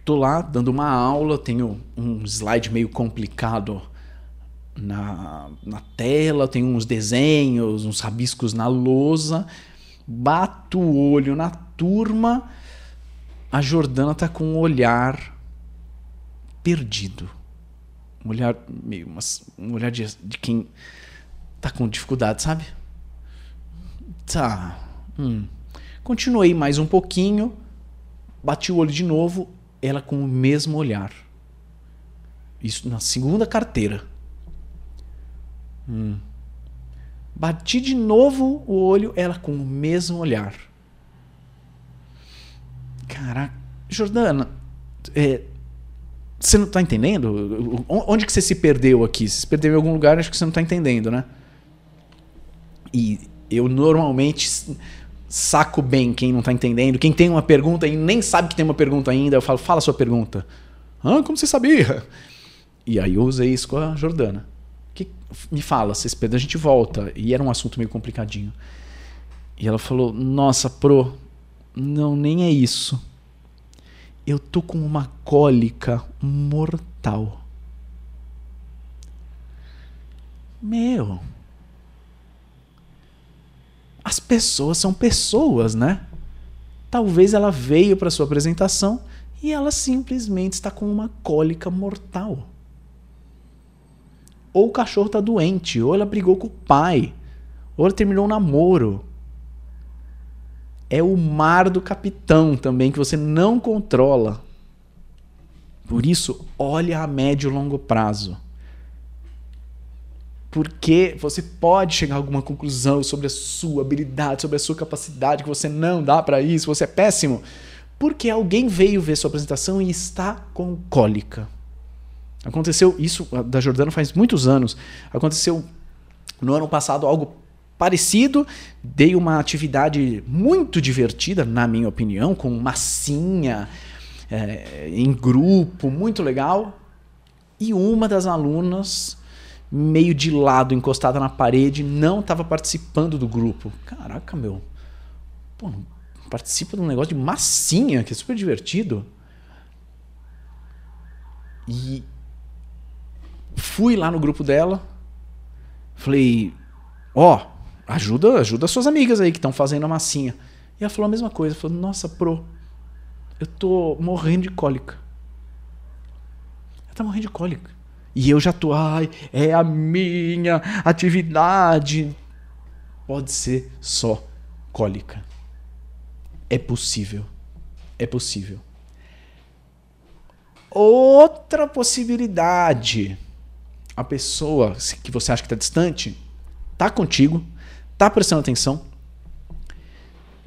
Tô 0.03 0.15
lá 0.15 0.43
dando 0.43 0.67
uma 0.67 0.87
aula, 0.87 1.39
tenho 1.39 1.81
um 1.97 2.23
slide 2.23 2.71
meio 2.71 2.87
complicado 2.87 3.81
na, 4.75 5.49
na 5.63 5.81
tela, 5.95 6.47
tenho 6.47 6.67
uns 6.67 6.85
desenhos, 6.85 7.85
uns 7.85 7.99
rabiscos 7.99 8.53
na 8.53 8.67
lousa, 8.67 9.47
bato 10.05 10.79
o 10.79 11.11
olho 11.11 11.35
na 11.35 11.49
turma, 11.49 12.49
a 13.51 13.61
Jordana 13.61 14.13
tá 14.13 14.27
com 14.27 14.43
um 14.43 14.57
olhar 14.57 15.33
perdido. 16.61 17.29
Um 18.23 18.29
olhar 18.29 18.55
meio. 18.69 19.07
Um 19.57 19.73
olhar 19.73 19.91
de, 19.91 20.05
de 20.23 20.37
quem 20.37 20.67
tá 21.61 21.69
com 21.69 21.87
dificuldade, 21.87 22.41
sabe? 22.41 22.65
Tá. 24.25 24.79
Hum. 25.17 25.47
Continuei 26.03 26.53
mais 26.53 26.77
um 26.77 26.85
pouquinho, 26.85 27.55
bati 28.43 28.71
o 28.71 28.77
olho 28.77 28.91
de 28.91 29.03
novo, 29.03 29.49
ela 29.81 30.01
com 30.01 30.23
o 30.23 30.27
mesmo 30.27 30.77
olhar. 30.77 31.11
Isso 32.61 32.89
na 32.89 32.99
segunda 32.99 33.45
carteira. 33.45 34.03
Hum. 35.87 36.17
Bati 37.35 37.81
de 37.81 37.93
novo 37.93 38.63
o 38.65 38.75
olho, 38.75 39.11
ela 39.15 39.37
com 39.37 39.51
o 39.53 39.65
mesmo 39.65 40.17
olhar. 40.17 40.53
Caraca, 43.07 43.53
Jordana, 43.89 44.49
é, 45.13 45.41
você 46.39 46.57
não 46.57 46.65
está 46.65 46.81
entendendo? 46.81 47.85
Onde 47.87 48.25
que 48.25 48.31
você 48.31 48.41
se 48.41 48.55
perdeu 48.55 49.03
aqui? 49.03 49.27
Você 49.27 49.41
se 49.41 49.47
perdeu 49.47 49.73
em 49.73 49.75
algum 49.75 49.93
lugar, 49.93 50.17
acho 50.17 50.29
que 50.29 50.37
você 50.37 50.45
não 50.45 50.49
está 50.49 50.61
entendendo, 50.61 51.11
né? 51.11 51.25
E 52.93 53.19
eu 53.49 53.67
normalmente 53.67 54.77
saco 55.27 55.81
bem 55.81 56.13
quem 56.13 56.31
não 56.31 56.39
está 56.39 56.51
entendendo. 56.51 56.97
Quem 56.97 57.11
tem 57.11 57.29
uma 57.29 57.41
pergunta 57.41 57.87
e 57.87 57.95
nem 57.95 58.21
sabe 58.21 58.47
que 58.47 58.55
tem 58.55 58.63
uma 58.63 58.73
pergunta 58.73 59.11
ainda, 59.11 59.35
eu 59.35 59.41
falo, 59.41 59.57
fala 59.57 59.79
a 59.79 59.81
sua 59.81 59.93
pergunta. 59.93 60.45
Ah, 61.03 61.21
como 61.23 61.37
você 61.37 61.47
sabia? 61.47 62.03
E 62.87 62.99
aí 62.99 63.15
eu 63.15 63.23
usei 63.23 63.51
isso 63.51 63.67
com 63.67 63.77
a 63.77 63.95
Jordana. 63.95 64.47
Me 65.51 65.61
fala, 65.61 65.93
perdeu, 66.19 66.37
a 66.37 66.39
gente 66.39 66.57
volta. 66.57 67.11
E 67.15 67.33
era 67.33 67.43
um 67.43 67.49
assunto 67.49 67.77
meio 67.77 67.89
complicadinho. 67.89 68.53
E 69.57 69.67
ela 69.67 69.79
falou, 69.79 70.13
nossa, 70.13 70.69
pro, 70.69 71.17
não, 71.75 72.15
nem 72.15 72.43
é 72.43 72.49
isso. 72.49 73.01
Eu 74.25 74.39
tô 74.39 74.61
com 74.61 74.77
uma 74.77 75.11
cólica 75.23 76.03
mortal. 76.21 77.41
Meu, 80.61 81.19
as 84.03 84.19
pessoas 84.19 84.77
são 84.77 84.93
pessoas, 84.93 85.75
né? 85.75 86.05
Talvez 86.89 87.33
ela 87.33 87.51
veio 87.51 87.97
para 87.97 88.09
sua 88.09 88.25
apresentação 88.25 89.01
e 89.43 89.51
ela 89.51 89.71
simplesmente 89.71 90.53
está 90.53 90.71
com 90.71 90.89
uma 90.91 91.09
cólica 91.21 91.69
mortal. 91.69 92.47
Ou 94.55 94.67
o 94.67 94.71
cachorro 94.71 95.07
está 95.07 95.19
doente, 95.19 95.81
ou 95.81 95.93
ela 95.93 96.05
brigou 96.05 96.37
com 96.37 96.47
o 96.47 96.49
pai, 96.49 97.13
ou 97.75 97.85
ela 97.85 97.93
terminou 97.93 98.23
um 98.23 98.29
namoro. 98.29 99.03
É 100.89 101.03
o 101.03 101.17
mar 101.17 101.69
do 101.69 101.81
capitão 101.81 102.55
também 102.55 102.89
que 102.89 102.97
você 102.97 103.17
não 103.17 103.59
controla. 103.59 104.41
Por 105.85 106.05
isso, 106.05 106.47
olha 106.57 107.01
a 107.01 107.07
médio 107.07 107.49
e 107.49 107.53
longo 107.53 107.77
prazo 107.77 108.37
porque 110.55 111.17
você 111.19 111.41
pode 111.41 111.93
chegar 111.93 112.15
a 112.15 112.17
alguma 112.17 112.41
conclusão 112.41 113.03
sobre 113.03 113.27
a 113.27 113.29
sua 113.29 113.81
habilidade, 113.81 114.41
sobre 114.41 114.55
a 114.55 114.59
sua 114.59 114.73
capacidade, 114.73 115.43
que 115.43 115.49
você 115.49 115.67
não 115.67 116.01
dá 116.01 116.23
para 116.23 116.41
isso, 116.41 116.67
você 116.67 116.85
é 116.85 116.87
péssimo, 116.87 117.43
porque 117.99 118.29
alguém 118.29 118.69
veio 118.69 119.01
ver 119.01 119.17
sua 119.17 119.27
apresentação 119.27 119.81
e 119.81 119.89
está 119.89 120.45
com 120.53 120.77
cólica. 120.89 121.45
Aconteceu 122.45 122.95
isso 122.99 123.27
da 123.47 123.59
Jordana 123.59 123.89
faz 123.89 124.13
muitos 124.13 124.47
anos. 124.47 124.77
Aconteceu 125.11 125.65
no 126.39 126.53
ano 126.53 126.67
passado 126.67 127.07
algo 127.07 127.35
parecido. 127.77 128.45
Dei 128.83 129.15
uma 129.15 129.39
atividade 129.39 130.23
muito 130.27 130.79
divertida, 130.79 131.43
na 131.43 131.67
minha 131.67 131.89
opinião, 131.89 132.35
com 132.35 132.51
massinha, 132.51 133.67
é, 134.29 134.89
em 134.93 135.11
grupo, 135.11 135.89
muito 135.89 136.21
legal. 136.21 136.79
E 137.59 137.73
uma 137.73 138.07
das 138.07 138.27
alunas 138.27 139.17
meio 139.71 140.13
de 140.13 140.29
lado, 140.29 140.73
encostada 140.73 141.19
na 141.19 141.27
parede, 141.27 141.83
não 141.83 142.19
estava 142.19 142.43
participando 142.43 143.17
do 143.17 143.27
grupo. 143.27 143.73
Caraca, 143.85 144.37
meu. 144.37 144.61
Pô, 145.57 145.71
participa 146.29 146.77
de 146.77 146.83
um 146.83 146.87
negócio 146.87 147.15
de 147.15 147.19
massinha, 147.19 148.03
que 148.03 148.13
é 148.13 148.15
super 148.15 148.35
divertido. 148.35 149.05
E 151.67 152.03
fui 153.55 153.95
lá 153.95 154.11
no 154.11 154.19
grupo 154.19 154.43
dela. 154.43 154.81
Falei, 155.95 156.53
ó, 157.13 157.37
oh, 157.37 157.47
ajuda, 157.87 158.39
ajuda 158.39 158.67
suas 158.67 158.87
amigas 158.87 159.21
aí 159.21 159.31
que 159.31 159.37
estão 159.37 159.51
fazendo 159.51 159.85
a 159.85 159.87
massinha. 159.87 160.35
E 160.79 160.83
ela 160.83 160.89
falou 160.89 161.07
a 161.07 161.11
mesma 161.11 161.29
coisa, 161.29 161.55
falou: 161.55 161.77
"Nossa, 161.77 162.09
pro, 162.09 162.45
eu 163.39 163.47
tô 163.47 163.97
morrendo 163.99 164.43
de 164.43 164.49
cólica". 164.49 164.97
Ela 166.85 166.95
tá 166.95 167.03
morrendo 167.03 167.23
de 167.23 167.29
cólica. 167.29 167.71
E 168.13 168.29
eu 168.29 168.39
já 168.39 168.53
tô, 168.53 168.73
ai, 168.73 169.09
é 169.31 169.53
a 169.53 169.63
minha 169.63 170.55
atividade. 170.85 172.15
Pode 173.05 173.31
ser 173.31 173.71
só 173.81 174.25
cólica. 174.71 175.23
É 176.49 176.57
possível. 176.57 177.25
É 177.99 178.05
possível. 178.05 178.59
Outra 180.69 181.67
possibilidade. 181.67 183.17
A 183.95 184.03
pessoa 184.03 184.75
que 185.03 185.11
você 185.11 185.31
acha 185.31 185.41
que 185.41 185.47
está 185.47 185.55
distante 185.55 186.17
tá 186.77 186.89
contigo, 186.89 187.43
tá 187.97 188.09
prestando 188.09 188.41
atenção, 188.41 188.85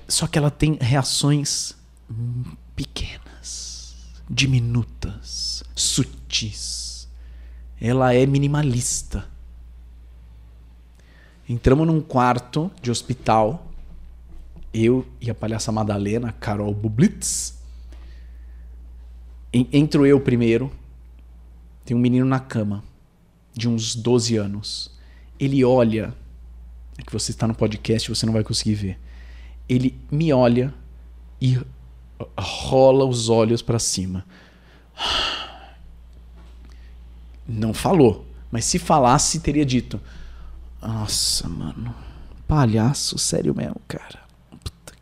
só 0.07 0.27
que 0.27 0.39
ela 0.39 0.51
tem 0.51 0.77
reações 0.81 1.75
pequenas, 2.77 3.97
diminutas, 4.29 5.63
sutis 5.75 6.79
ela 7.81 8.13
é 8.13 8.27
minimalista. 8.27 9.25
Entramos 11.49 11.87
num 11.87 12.01
quarto 12.01 12.71
de 12.83 12.91
hospital. 12.91 13.67
Eu 14.75 15.07
e 15.21 15.31
a 15.31 15.35
palhaça 15.35 15.73
Madalena, 15.73 16.33
Carol 16.33 16.75
Bublitz. 16.75 17.57
Entro 19.53 20.05
eu 20.05 20.21
primeiro. 20.21 20.71
Tem 21.85 21.97
um 21.97 22.01
menino 22.01 22.27
na 22.27 22.39
cama, 22.39 22.85
de 23.55 23.69
uns 23.69 23.95
12 23.95 24.37
anos. 24.37 24.91
Ele 25.39 25.65
olha. 25.65 26.15
É 26.97 27.03
que 27.03 27.13
você 27.13 27.31
está 27.31 27.47
no 27.47 27.55
podcast, 27.55 28.09
você 28.09 28.27
não 28.27 28.33
vai 28.33 28.43
conseguir 28.43 28.75
ver. 28.75 28.99
Ele 29.69 29.97
me 30.11 30.33
olha 30.33 30.75
e 31.41 31.59
rola 32.39 33.05
os 33.05 33.29
olhos 33.29 33.63
para 33.63 33.79
cima. 33.79 34.25
Não 37.47 37.73
falou, 37.73 38.27
mas 38.51 38.65
se 38.65 38.79
falasse, 38.79 39.41
teria 39.41 39.65
dito: 39.65 40.01
Nossa, 40.83 41.49
mano, 41.49 41.95
palhaço, 42.47 43.19
sério 43.19 43.55
mesmo, 43.55 43.81
cara. 43.87 44.21
Puta, 44.63 44.93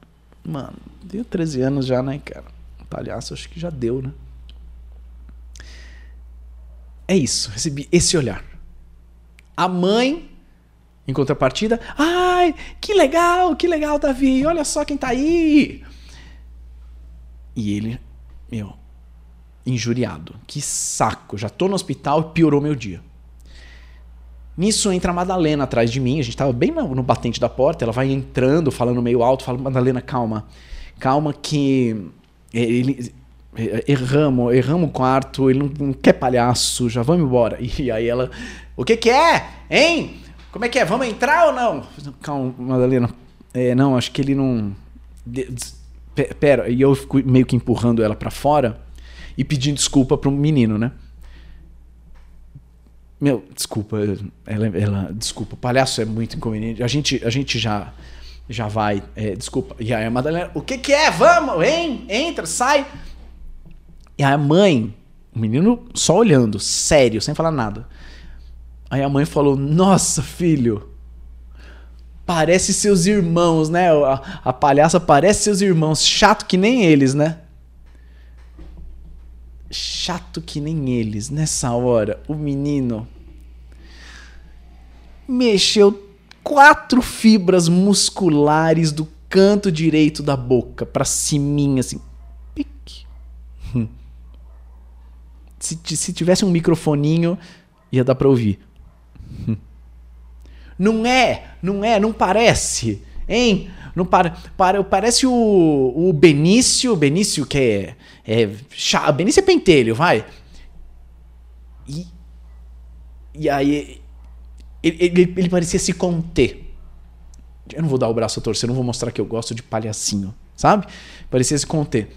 mano, 0.44 0.76
deu 1.02 1.24
13 1.24 1.62
anos 1.62 1.86
já, 1.86 2.02
né, 2.02 2.18
cara? 2.18 2.44
Palhaço, 2.88 3.34
acho 3.34 3.48
que 3.48 3.58
já 3.58 3.70
deu, 3.70 4.00
né? 4.02 4.12
É 7.08 7.16
isso, 7.16 7.50
recebi 7.50 7.88
esse 7.92 8.16
olhar. 8.16 8.44
A 9.56 9.68
mãe, 9.68 10.30
em 11.06 11.12
contrapartida, 11.12 11.80
ai, 11.96 12.54
que 12.80 12.94
legal, 12.94 13.54
que 13.54 13.66
legal, 13.66 13.98
Davi, 13.98 14.44
olha 14.44 14.64
só 14.64 14.84
quem 14.84 14.96
tá 14.96 15.08
aí. 15.08 15.82
E 17.54 17.72
ele, 17.76 18.00
meu, 18.50 18.74
injuriado. 19.64 20.34
Que 20.46 20.60
saco, 20.60 21.38
já 21.38 21.48
tô 21.48 21.68
no 21.68 21.74
hospital 21.74 22.20
e 22.20 22.34
piorou 22.34 22.60
meu 22.60 22.74
dia. 22.74 23.00
Nisso 24.56 24.90
entra 24.90 25.10
a 25.10 25.14
Madalena 25.14 25.64
atrás 25.64 25.90
de 25.90 26.00
mim, 26.00 26.18
a 26.18 26.22
gente 26.22 26.36
tava 26.36 26.52
bem 26.52 26.70
no, 26.70 26.94
no 26.94 27.02
batente 27.02 27.38
da 27.38 27.48
porta, 27.48 27.84
ela 27.84 27.92
vai 27.92 28.10
entrando, 28.10 28.70
falando 28.70 29.02
meio 29.02 29.22
alto, 29.22 29.44
fala, 29.44 29.58
Madalena, 29.58 30.00
calma, 30.00 30.46
calma 30.98 31.32
que 31.34 32.10
ele, 32.54 33.12
erramos, 33.86 34.54
erramos 34.54 34.88
o 34.88 34.92
quarto, 34.92 35.50
ele 35.50 35.58
não, 35.58 35.70
não, 35.78 35.92
quer 35.92 36.12
palhaço, 36.12 36.88
já 36.88 37.02
vamos 37.02 37.26
embora. 37.26 37.58
E 37.78 37.90
aí 37.90 38.08
ela, 38.08 38.30
o 38.76 38.84
que 38.84 38.96
que 38.96 39.10
é? 39.10 39.46
Hein? 39.70 40.16
Como 40.52 40.64
é 40.64 40.68
que 40.68 40.78
é? 40.78 40.84
Vamos 40.84 41.06
entrar 41.06 41.46
ou 41.46 41.52
não? 41.52 41.84
Calma, 42.22 42.54
Madalena. 42.58 43.10
É, 43.52 43.74
não, 43.74 43.96
acho 43.96 44.10
que 44.12 44.20
ele 44.20 44.34
não... 44.34 44.74
Pera, 46.40 46.68
e 46.68 46.80
eu 46.80 46.94
fico 46.94 47.18
meio 47.24 47.44
que 47.44 47.56
empurrando 47.56 48.02
ela 48.02 48.14
para 48.14 48.30
fora 48.30 48.80
e 49.36 49.44
pedindo 49.44 49.76
desculpa 49.76 50.16
pro 50.16 50.30
menino, 50.30 50.78
né? 50.78 50.92
Meu, 53.20 53.44
desculpa, 53.54 53.98
ela, 54.46 54.66
ela 54.68 55.10
desculpa, 55.12 55.56
palhaço 55.56 56.00
é 56.00 56.04
muito 56.04 56.36
inconveniente. 56.36 56.82
A 56.82 56.86
gente, 56.86 57.22
a 57.24 57.30
gente 57.30 57.58
já 57.58 57.92
já 58.48 58.68
vai, 58.68 59.02
é, 59.14 59.34
desculpa. 59.34 59.76
E 59.80 59.92
aí 59.92 60.04
a 60.04 60.10
Madalena, 60.10 60.50
o 60.54 60.60
que 60.60 60.78
que 60.78 60.92
é? 60.92 61.10
Vamos, 61.10 61.64
hein? 61.66 62.06
Entra, 62.08 62.46
sai. 62.46 62.86
E 64.18 64.22
a 64.22 64.36
mãe, 64.38 64.94
o 65.34 65.38
menino 65.38 65.86
só 65.94 66.16
olhando, 66.16 66.58
sério, 66.58 67.20
sem 67.20 67.34
falar 67.34 67.50
nada. 67.50 67.86
Aí 68.88 69.02
a 69.02 69.08
mãe 69.08 69.24
falou: 69.24 69.56
Nossa, 69.56 70.22
filho, 70.22 70.88
parece 72.24 72.72
seus 72.72 73.06
irmãos, 73.06 73.68
né? 73.68 73.90
A, 73.90 74.40
a 74.44 74.52
palhaça 74.52 74.98
parece 74.98 75.44
seus 75.44 75.60
irmãos, 75.60 76.04
chato 76.04 76.46
que 76.46 76.56
nem 76.56 76.84
eles, 76.84 77.14
né? 77.14 77.38
Chato 79.70 80.40
que 80.40 80.60
nem 80.60 80.90
eles. 80.90 81.28
Nessa 81.28 81.72
hora, 81.72 82.20
o 82.26 82.34
menino 82.34 83.06
mexeu 85.28 86.10
quatro 86.42 87.02
fibras 87.02 87.68
musculares 87.68 88.92
do 88.92 89.08
canto 89.28 89.70
direito 89.70 90.22
da 90.22 90.36
boca 90.36 90.86
para 90.86 91.04
cima, 91.04 91.80
assim. 91.80 92.00
Pique. 92.54 93.04
Se, 95.58 95.78
se 95.84 96.12
tivesse 96.12 96.44
um 96.44 96.50
microfoninho, 96.50 97.38
ia 97.90 98.04
dar 98.04 98.14
pra 98.14 98.28
ouvir. 98.28 98.58
Não 100.78 101.06
é, 101.06 101.54
não 101.62 101.82
é, 101.82 101.98
não 101.98 102.12
parece, 102.12 103.02
hein? 103.26 103.70
Não 103.94 104.04
para, 104.04 104.36
para, 104.58 104.84
parece 104.84 105.26
o, 105.26 105.32
o 105.32 106.12
Benício, 106.12 106.94
Benício 106.94 107.46
que 107.46 107.56
é, 107.56 107.96
é 108.26 108.50
chá, 108.68 109.10
Benício 109.10 109.40
é 109.40 109.42
pentelho, 109.42 109.94
vai. 109.94 110.26
E, 111.88 112.06
e 113.34 113.48
aí 113.48 114.02
ele, 114.82 114.96
ele, 115.00 115.34
ele, 115.34 115.48
parecia 115.48 115.80
se 115.80 115.94
conter. 115.94 116.74
Eu 117.72 117.80
não 117.80 117.88
vou 117.88 117.98
dar 117.98 118.08
o 118.08 118.14
braço 118.14 118.38
a 118.38 118.42
torcer, 118.42 118.68
não 118.68 118.76
vou 118.76 118.84
mostrar 118.84 119.10
que 119.10 119.20
eu 119.20 119.24
gosto 119.24 119.54
de 119.54 119.62
palhacinho, 119.62 120.34
sabe? 120.54 120.86
Parecia 121.30 121.56
se 121.56 121.66
conter. 121.66 122.14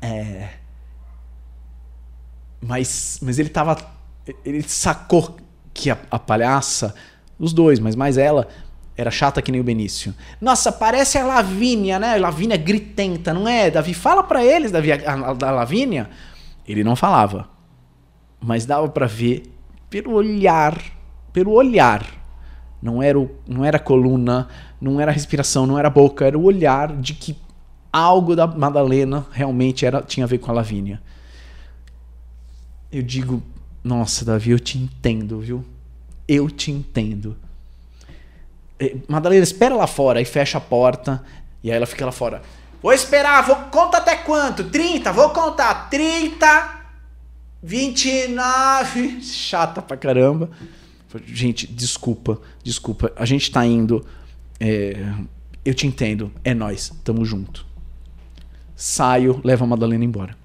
É, 0.00 0.48
mas, 2.60 3.18
mas 3.22 3.38
ele 3.38 3.48
tava. 3.48 3.76
Ele 4.44 4.62
sacou 4.62 5.36
que 5.72 5.90
a, 5.90 5.98
a 6.10 6.18
palhaça, 6.18 6.94
os 7.38 7.52
dois, 7.52 7.78
mas 7.78 7.94
mais 7.94 8.18
ela, 8.18 8.48
era 8.96 9.10
chata 9.10 9.42
que 9.42 9.52
nem 9.52 9.60
o 9.60 9.64
Benício. 9.64 10.14
Nossa, 10.40 10.72
parece 10.72 11.18
a 11.18 11.24
Lavínia, 11.24 11.98
né? 11.98 12.16
Lavínia 12.16 12.56
gritenta, 12.56 13.32
não 13.32 13.46
é? 13.46 13.70
Davi, 13.70 13.94
fala 13.94 14.22
para 14.22 14.44
eles, 14.44 14.72
Davi, 14.72 14.92
a, 14.92 14.96
a, 15.12 15.34
da 15.34 15.50
Lavínia. 15.50 16.08
Ele 16.66 16.82
não 16.82 16.96
falava. 16.96 17.48
Mas 18.40 18.66
dava 18.66 18.88
para 18.88 19.06
ver 19.06 19.44
pelo 19.88 20.12
olhar, 20.12 20.76
pelo 21.32 21.52
olhar. 21.52 22.04
Não 22.82 23.02
era, 23.02 23.18
o, 23.18 23.30
não 23.46 23.64
era 23.64 23.76
a 23.76 23.80
coluna, 23.80 24.48
não 24.80 25.00
era 25.00 25.10
a 25.10 25.14
respiração, 25.14 25.66
não 25.66 25.78
era 25.78 25.88
a 25.88 25.90
boca, 25.90 26.26
era 26.26 26.38
o 26.38 26.44
olhar 26.44 26.94
de 26.96 27.14
que 27.14 27.36
algo 27.92 28.34
da 28.34 28.46
Madalena 28.46 29.26
realmente 29.30 29.86
era, 29.86 30.02
tinha 30.02 30.24
a 30.24 30.28
ver 30.28 30.38
com 30.38 30.50
a 30.50 30.54
Lavínia 30.54 31.00
eu 32.90 33.02
digo: 33.02 33.42
Nossa, 33.82 34.24
Davi, 34.24 34.50
eu 34.50 34.60
te 34.60 34.78
entendo, 34.78 35.40
viu? 35.40 35.64
Eu 36.26 36.50
te 36.50 36.70
entendo. 36.70 37.36
É, 38.78 38.96
Madalena, 39.08 39.42
espera 39.42 39.74
lá 39.74 39.86
fora. 39.86 40.18
Aí 40.18 40.24
fecha 40.24 40.58
a 40.58 40.60
porta. 40.60 41.22
E 41.62 41.70
aí 41.70 41.76
ela 41.76 41.86
fica 41.86 42.04
lá 42.04 42.12
fora. 42.12 42.42
Vou 42.82 42.92
esperar, 42.92 43.42
vou 43.42 43.56
conta 43.56 43.98
até 43.98 44.16
quanto? 44.16 44.64
30, 44.64 45.12
vou 45.12 45.30
contar. 45.30 45.88
30, 45.90 46.84
29. 47.62 49.20
Chata 49.22 49.82
pra 49.82 49.96
caramba. 49.96 50.50
Gente, 51.26 51.66
desculpa, 51.66 52.40
desculpa. 52.62 53.12
A 53.16 53.24
gente 53.24 53.50
tá 53.50 53.64
indo. 53.64 54.04
É, 54.60 55.12
eu 55.64 55.74
te 55.74 55.86
entendo. 55.86 56.30
É 56.44 56.54
nós, 56.54 56.92
tamo 57.02 57.24
junto. 57.24 57.66
Saio, 58.74 59.40
levo 59.42 59.64
a 59.64 59.66
Madalena 59.66 60.04
embora. 60.04 60.36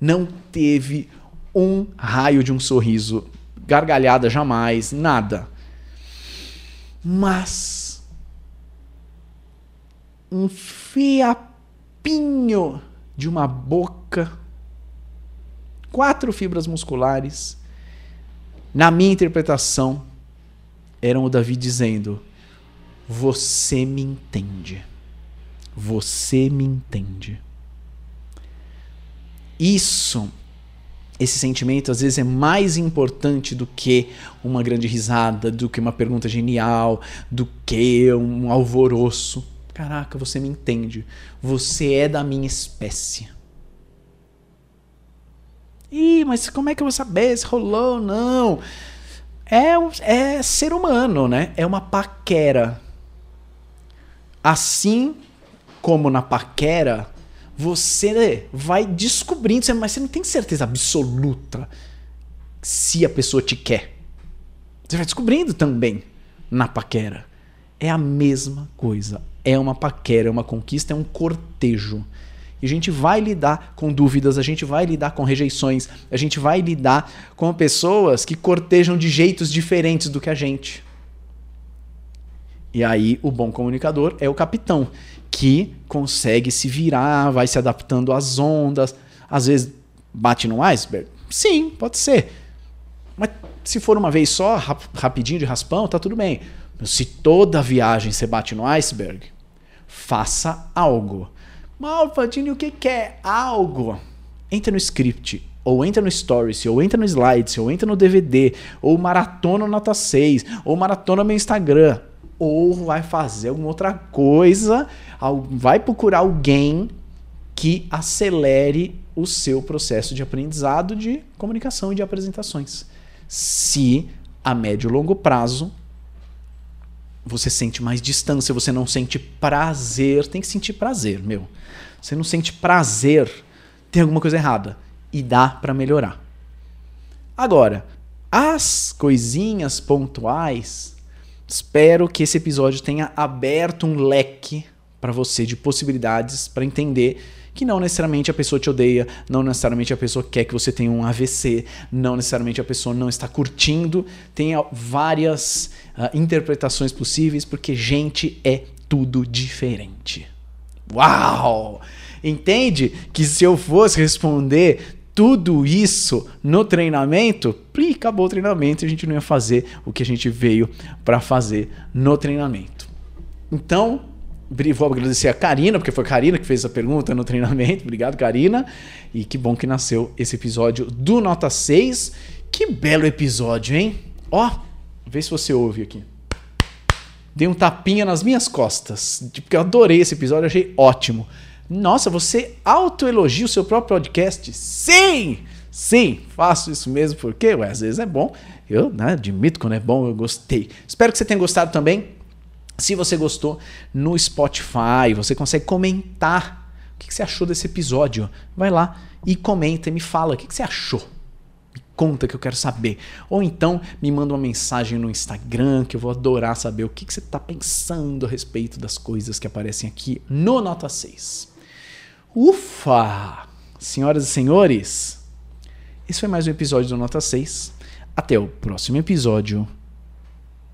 Não 0.00 0.26
teve 0.50 1.10
um 1.54 1.86
raio 1.96 2.42
de 2.42 2.52
um 2.52 2.58
sorriso, 2.60 3.26
gargalhada 3.66 4.28
jamais, 4.30 4.92
nada. 4.92 5.48
Mas 7.04 8.02
um 10.30 10.48
fiapinho 10.48 11.60
de 13.16 13.28
uma 13.28 13.46
boca, 13.46 14.32
quatro 15.90 16.32
fibras 16.32 16.66
musculares, 16.66 17.58
na 18.74 18.90
minha 18.90 19.12
interpretação, 19.12 20.02
eram 21.02 21.24
o 21.24 21.28
Davi 21.28 21.54
dizendo: 21.56 22.22
Você 23.06 23.84
me 23.84 24.00
entende. 24.02 24.82
Você 25.76 26.48
me 26.48 26.64
entende. 26.64 27.40
Isso 29.58 30.30
esse 31.22 31.38
sentimento 31.38 31.90
às 31.90 32.00
vezes 32.00 32.18
é 32.18 32.24
mais 32.24 32.76
importante 32.76 33.54
do 33.54 33.66
que 33.66 34.10
uma 34.42 34.62
grande 34.62 34.86
risada, 34.86 35.50
do 35.50 35.68
que 35.68 35.80
uma 35.80 35.92
pergunta 35.92 36.28
genial, 36.28 37.00
do 37.30 37.48
que 37.64 38.12
um 38.12 38.50
alvoroço. 38.50 39.46
Caraca, 39.72 40.18
você 40.18 40.40
me 40.40 40.48
entende. 40.48 41.06
Você 41.40 41.94
é 41.94 42.08
da 42.08 42.22
minha 42.24 42.46
espécie. 42.46 43.28
Ih, 45.90 46.24
mas 46.24 46.48
como 46.50 46.70
é 46.70 46.74
que 46.74 46.82
eu 46.82 46.86
vou 46.86 46.92
saber 46.92 47.36
se 47.36 47.46
rolou 47.46 47.94
ou 47.94 48.00
não? 48.00 48.58
É, 49.46 49.74
é 50.00 50.42
ser 50.42 50.72
humano, 50.72 51.28
né? 51.28 51.52
É 51.56 51.66
uma 51.66 51.80
paquera. 51.80 52.80
Assim 54.42 55.14
como 55.80 56.10
na 56.10 56.22
paquera, 56.22 57.06
você 57.62 58.48
vai 58.52 58.84
descobrindo, 58.84 59.72
mas 59.76 59.92
você 59.92 60.00
não 60.00 60.08
tem 60.08 60.24
certeza 60.24 60.64
absoluta 60.64 61.68
se 62.60 63.04
a 63.04 63.08
pessoa 63.08 63.40
te 63.40 63.54
quer. 63.54 63.94
Você 64.88 64.96
vai 64.96 65.06
descobrindo 65.06 65.54
também 65.54 66.02
na 66.50 66.66
paquera. 66.66 67.24
É 67.78 67.88
a 67.88 67.96
mesma 67.96 68.68
coisa. 68.76 69.22
É 69.44 69.56
uma 69.58 69.74
paquera, 69.74 70.28
é 70.28 70.30
uma 70.30 70.42
conquista, 70.42 70.92
é 70.92 70.96
um 70.96 71.04
cortejo. 71.04 72.04
E 72.60 72.66
a 72.66 72.68
gente 72.68 72.90
vai 72.90 73.20
lidar 73.20 73.74
com 73.76 73.92
dúvidas, 73.92 74.38
a 74.38 74.42
gente 74.42 74.64
vai 74.64 74.84
lidar 74.84 75.12
com 75.12 75.24
rejeições, 75.24 75.88
a 76.10 76.16
gente 76.16 76.38
vai 76.38 76.60
lidar 76.60 77.10
com 77.36 77.52
pessoas 77.54 78.24
que 78.24 78.36
cortejam 78.36 78.96
de 78.96 79.08
jeitos 79.08 79.52
diferentes 79.52 80.08
do 80.08 80.20
que 80.20 80.30
a 80.30 80.34
gente. 80.34 80.82
E 82.72 82.82
aí 82.82 83.18
o 83.22 83.30
bom 83.30 83.52
comunicador 83.52 84.16
é 84.20 84.28
o 84.28 84.34
capitão, 84.34 84.88
que 85.30 85.74
consegue 85.88 86.50
se 86.50 86.68
virar, 86.68 87.30
vai 87.30 87.46
se 87.46 87.58
adaptando 87.58 88.12
às 88.12 88.38
ondas. 88.38 88.94
Às 89.28 89.46
vezes 89.46 89.72
bate 90.12 90.46
no 90.46 90.62
iceberg? 90.62 91.08
Sim, 91.28 91.70
pode 91.70 91.98
ser. 91.98 92.32
Mas 93.16 93.30
se 93.64 93.80
for 93.80 93.96
uma 93.96 94.10
vez 94.10 94.28
só, 94.28 94.56
rapidinho 94.94 95.38
de 95.38 95.44
raspão, 95.44 95.86
tá 95.86 95.98
tudo 95.98 96.16
bem. 96.16 96.40
Se 96.84 97.04
toda 97.04 97.62
viagem 97.62 98.10
você 98.10 98.26
bate 98.26 98.54
no 98.54 98.66
iceberg, 98.66 99.26
faça 99.86 100.70
algo. 100.74 101.30
Malvadini, 101.78 102.50
o 102.50 102.56
que, 102.56 102.70
que 102.70 102.88
é 102.88 103.18
algo? 103.22 103.98
Entra 104.50 104.70
no 104.70 104.78
script, 104.78 105.48
ou 105.64 105.84
entra 105.84 106.02
no 106.02 106.10
Stories, 106.10 106.66
ou 106.66 106.82
entra 106.82 106.98
no 106.98 107.04
Slides, 107.04 107.56
ou 107.58 107.70
entra 107.70 107.86
no 107.86 107.96
DVD, 107.96 108.54
ou 108.80 108.98
maratona 108.98 109.66
nota 109.66 109.94
6, 109.94 110.44
ou 110.64 110.76
maratona 110.76 111.24
meu 111.24 111.36
Instagram, 111.36 112.00
ou 112.42 112.74
vai 112.74 113.02
fazer 113.02 113.50
alguma 113.50 113.68
outra 113.68 113.92
coisa, 113.94 114.88
vai 115.50 115.78
procurar 115.78 116.18
alguém 116.18 116.90
que 117.54 117.86
acelere 117.88 119.00
o 119.14 119.26
seu 119.26 119.62
processo 119.62 120.12
de 120.12 120.22
aprendizado 120.22 120.96
de 120.96 121.22
comunicação 121.38 121.92
e 121.92 121.94
de 121.94 122.02
apresentações. 122.02 122.86
Se 123.28 124.08
a 124.44 124.54
médio 124.54 124.90
e 124.90 124.92
longo 124.92 125.14
prazo 125.14 125.70
você 127.24 127.48
sente 127.48 127.80
mais 127.80 128.02
distância, 128.02 128.52
você 128.52 128.72
não 128.72 128.84
sente 128.88 129.20
prazer, 129.20 130.26
tem 130.26 130.40
que 130.40 130.46
sentir 130.48 130.72
prazer, 130.72 131.20
meu. 131.22 131.46
Você 132.00 132.16
não 132.16 132.24
sente 132.24 132.52
prazer, 132.52 133.30
tem 133.92 134.02
alguma 134.02 134.20
coisa 134.20 134.36
errada 134.36 134.76
e 135.12 135.22
dá 135.22 135.48
para 135.48 135.72
melhorar. 135.72 136.20
Agora, 137.36 137.86
as 138.30 138.92
coisinhas 138.92 139.78
pontuais, 139.78 140.91
espero 141.52 142.08
que 142.08 142.22
esse 142.22 142.38
episódio 142.38 142.82
tenha 142.82 143.12
aberto 143.14 143.86
um 143.86 143.96
leque 143.96 144.64
para 144.98 145.12
você 145.12 145.44
de 145.44 145.54
possibilidades 145.54 146.48
para 146.48 146.64
entender 146.64 147.22
que 147.52 147.66
não 147.66 147.78
necessariamente 147.78 148.30
a 148.30 148.34
pessoa 148.34 148.58
te 148.58 148.70
odeia, 148.70 149.06
não 149.28 149.42
necessariamente 149.42 149.92
a 149.92 149.96
pessoa 149.96 150.24
quer 150.24 150.44
que 150.44 150.54
você 150.54 150.72
tenha 150.72 150.90
um 150.90 151.04
AVC, 151.04 151.66
não 151.90 152.16
necessariamente 152.16 152.58
a 152.58 152.64
pessoa 152.64 152.94
não 152.94 153.10
está 153.10 153.28
curtindo. 153.28 154.06
Tem 154.34 154.52
várias 154.72 155.70
uh, 155.98 156.16
interpretações 156.16 156.90
possíveis, 156.90 157.44
porque 157.44 157.74
gente 157.74 158.40
é 158.42 158.62
tudo 158.88 159.26
diferente. 159.26 160.26
Uau! 160.90 161.82
Entende 162.24 162.94
que 163.12 163.24
se 163.24 163.44
eu 163.44 163.58
fosse 163.58 164.00
responder 164.00 165.01
tudo 165.14 165.66
isso 165.66 166.28
no 166.42 166.64
treinamento, 166.64 167.54
acabou 167.94 168.26
o 168.26 168.28
treinamento 168.28 168.84
e 168.84 168.86
a 168.86 168.88
gente 168.88 169.06
não 169.06 169.14
ia 169.14 169.20
fazer 169.20 169.66
o 169.84 169.92
que 169.92 170.02
a 170.02 170.06
gente 170.06 170.28
veio 170.28 170.68
para 171.04 171.20
fazer 171.20 171.70
no 171.92 172.16
treinamento. 172.16 172.88
Então, 173.50 174.00
vou 174.74 174.92
agradecer 174.92 175.28
a 175.28 175.34
Karina, 175.34 175.78
porque 175.78 175.92
foi 175.92 176.04
a 176.04 176.06
Karina 176.06 176.38
que 176.38 176.46
fez 176.46 176.64
a 176.64 176.68
pergunta 176.68 177.14
no 177.14 177.24
treinamento. 177.24 177.84
Obrigado, 177.84 178.16
Karina. 178.16 178.66
E 179.12 179.24
que 179.24 179.38
bom 179.38 179.54
que 179.54 179.66
nasceu 179.66 180.12
esse 180.16 180.36
episódio 180.36 180.86
do 180.86 181.20
Nota 181.20 181.48
6. 181.48 182.12
Que 182.50 182.70
belo 182.70 183.06
episódio, 183.06 183.76
hein? 183.76 183.98
Ó, 184.30 184.50
vê 185.06 185.20
se 185.20 185.30
você 185.30 185.52
ouve 185.52 185.82
aqui. 185.82 186.02
Dei 187.34 187.48
um 187.48 187.54
tapinha 187.54 188.04
nas 188.04 188.22
minhas 188.22 188.46
costas, 188.46 189.30
porque 189.32 189.56
eu 189.56 189.60
adorei 189.60 190.00
esse 190.00 190.14
episódio, 190.14 190.46
achei 190.46 190.74
ótimo. 190.76 191.26
Nossa, 191.72 192.10
você 192.10 192.56
autoelogia 192.62 193.46
o 193.46 193.48
seu 193.48 193.64
próprio 193.64 193.96
podcast? 193.96 194.52
Sim! 194.52 195.38
Sim, 195.70 196.20
faço 196.36 196.70
isso 196.70 196.90
mesmo 196.90 197.18
porque, 197.18 197.54
ué, 197.54 197.70
às 197.70 197.80
vezes 197.80 197.98
é 197.98 198.04
bom. 198.04 198.34
Eu 198.68 198.90
né, 198.90 199.12
admito 199.12 199.58
quando 199.58 199.72
é 199.72 199.80
bom, 199.80 200.06
eu 200.06 200.14
gostei. 200.14 200.68
Espero 200.86 201.10
que 201.10 201.16
você 201.16 201.24
tenha 201.24 201.38
gostado 201.38 201.72
também. 201.72 202.10
Se 202.76 202.94
você 202.94 203.16
gostou, 203.16 203.58
no 203.92 204.18
Spotify 204.18 205.14
você 205.16 205.34
consegue 205.34 205.64
comentar 205.64 206.74
o 206.94 206.98
que 206.98 207.12
você 207.12 207.22
achou 207.22 207.46
desse 207.46 207.64
episódio. 207.64 208.28
Vai 208.54 208.68
lá 208.68 209.00
e 209.24 209.34
comenta 209.34 209.88
e 209.88 209.92
me 209.92 210.00
fala 210.00 210.34
o 210.34 210.36
que 210.36 210.54
você 210.54 210.62
achou. 210.62 211.00
Me 211.74 211.82
conta 211.96 212.28
que 212.28 212.36
eu 212.36 212.40
quero 212.40 212.54
saber. 212.54 212.98
Ou 213.30 213.42
então 213.42 213.80
me 214.02 214.12
manda 214.12 214.34
uma 214.34 214.40
mensagem 214.40 214.98
no 214.98 215.08
Instagram 215.08 215.86
que 215.86 215.96
eu 215.96 216.00
vou 216.00 216.10
adorar 216.10 216.54
saber 216.54 216.84
o 216.84 216.90
que 216.90 217.06
você 217.10 217.20
está 217.20 217.40
pensando 217.40 218.26
a 218.26 218.28
respeito 218.28 218.78
das 218.78 218.98
coisas 218.98 219.38
que 219.38 219.46
aparecem 219.46 219.88
aqui 219.88 220.20
no 220.28 220.60
Nota 220.60 220.86
6. 220.86 221.51
Ufa! 222.34 223.46
Senhoras 223.78 224.24
e 224.24 224.26
senhores, 224.26 225.22
esse 226.08 226.20
foi 226.20 226.28
mais 226.28 226.46
um 226.46 226.50
episódio 226.50 226.88
do 226.88 226.96
Nota 226.96 227.20
6. 227.20 227.74
Até 228.16 228.38
o 228.38 228.46
próximo 228.46 228.96
episódio. 228.96 229.68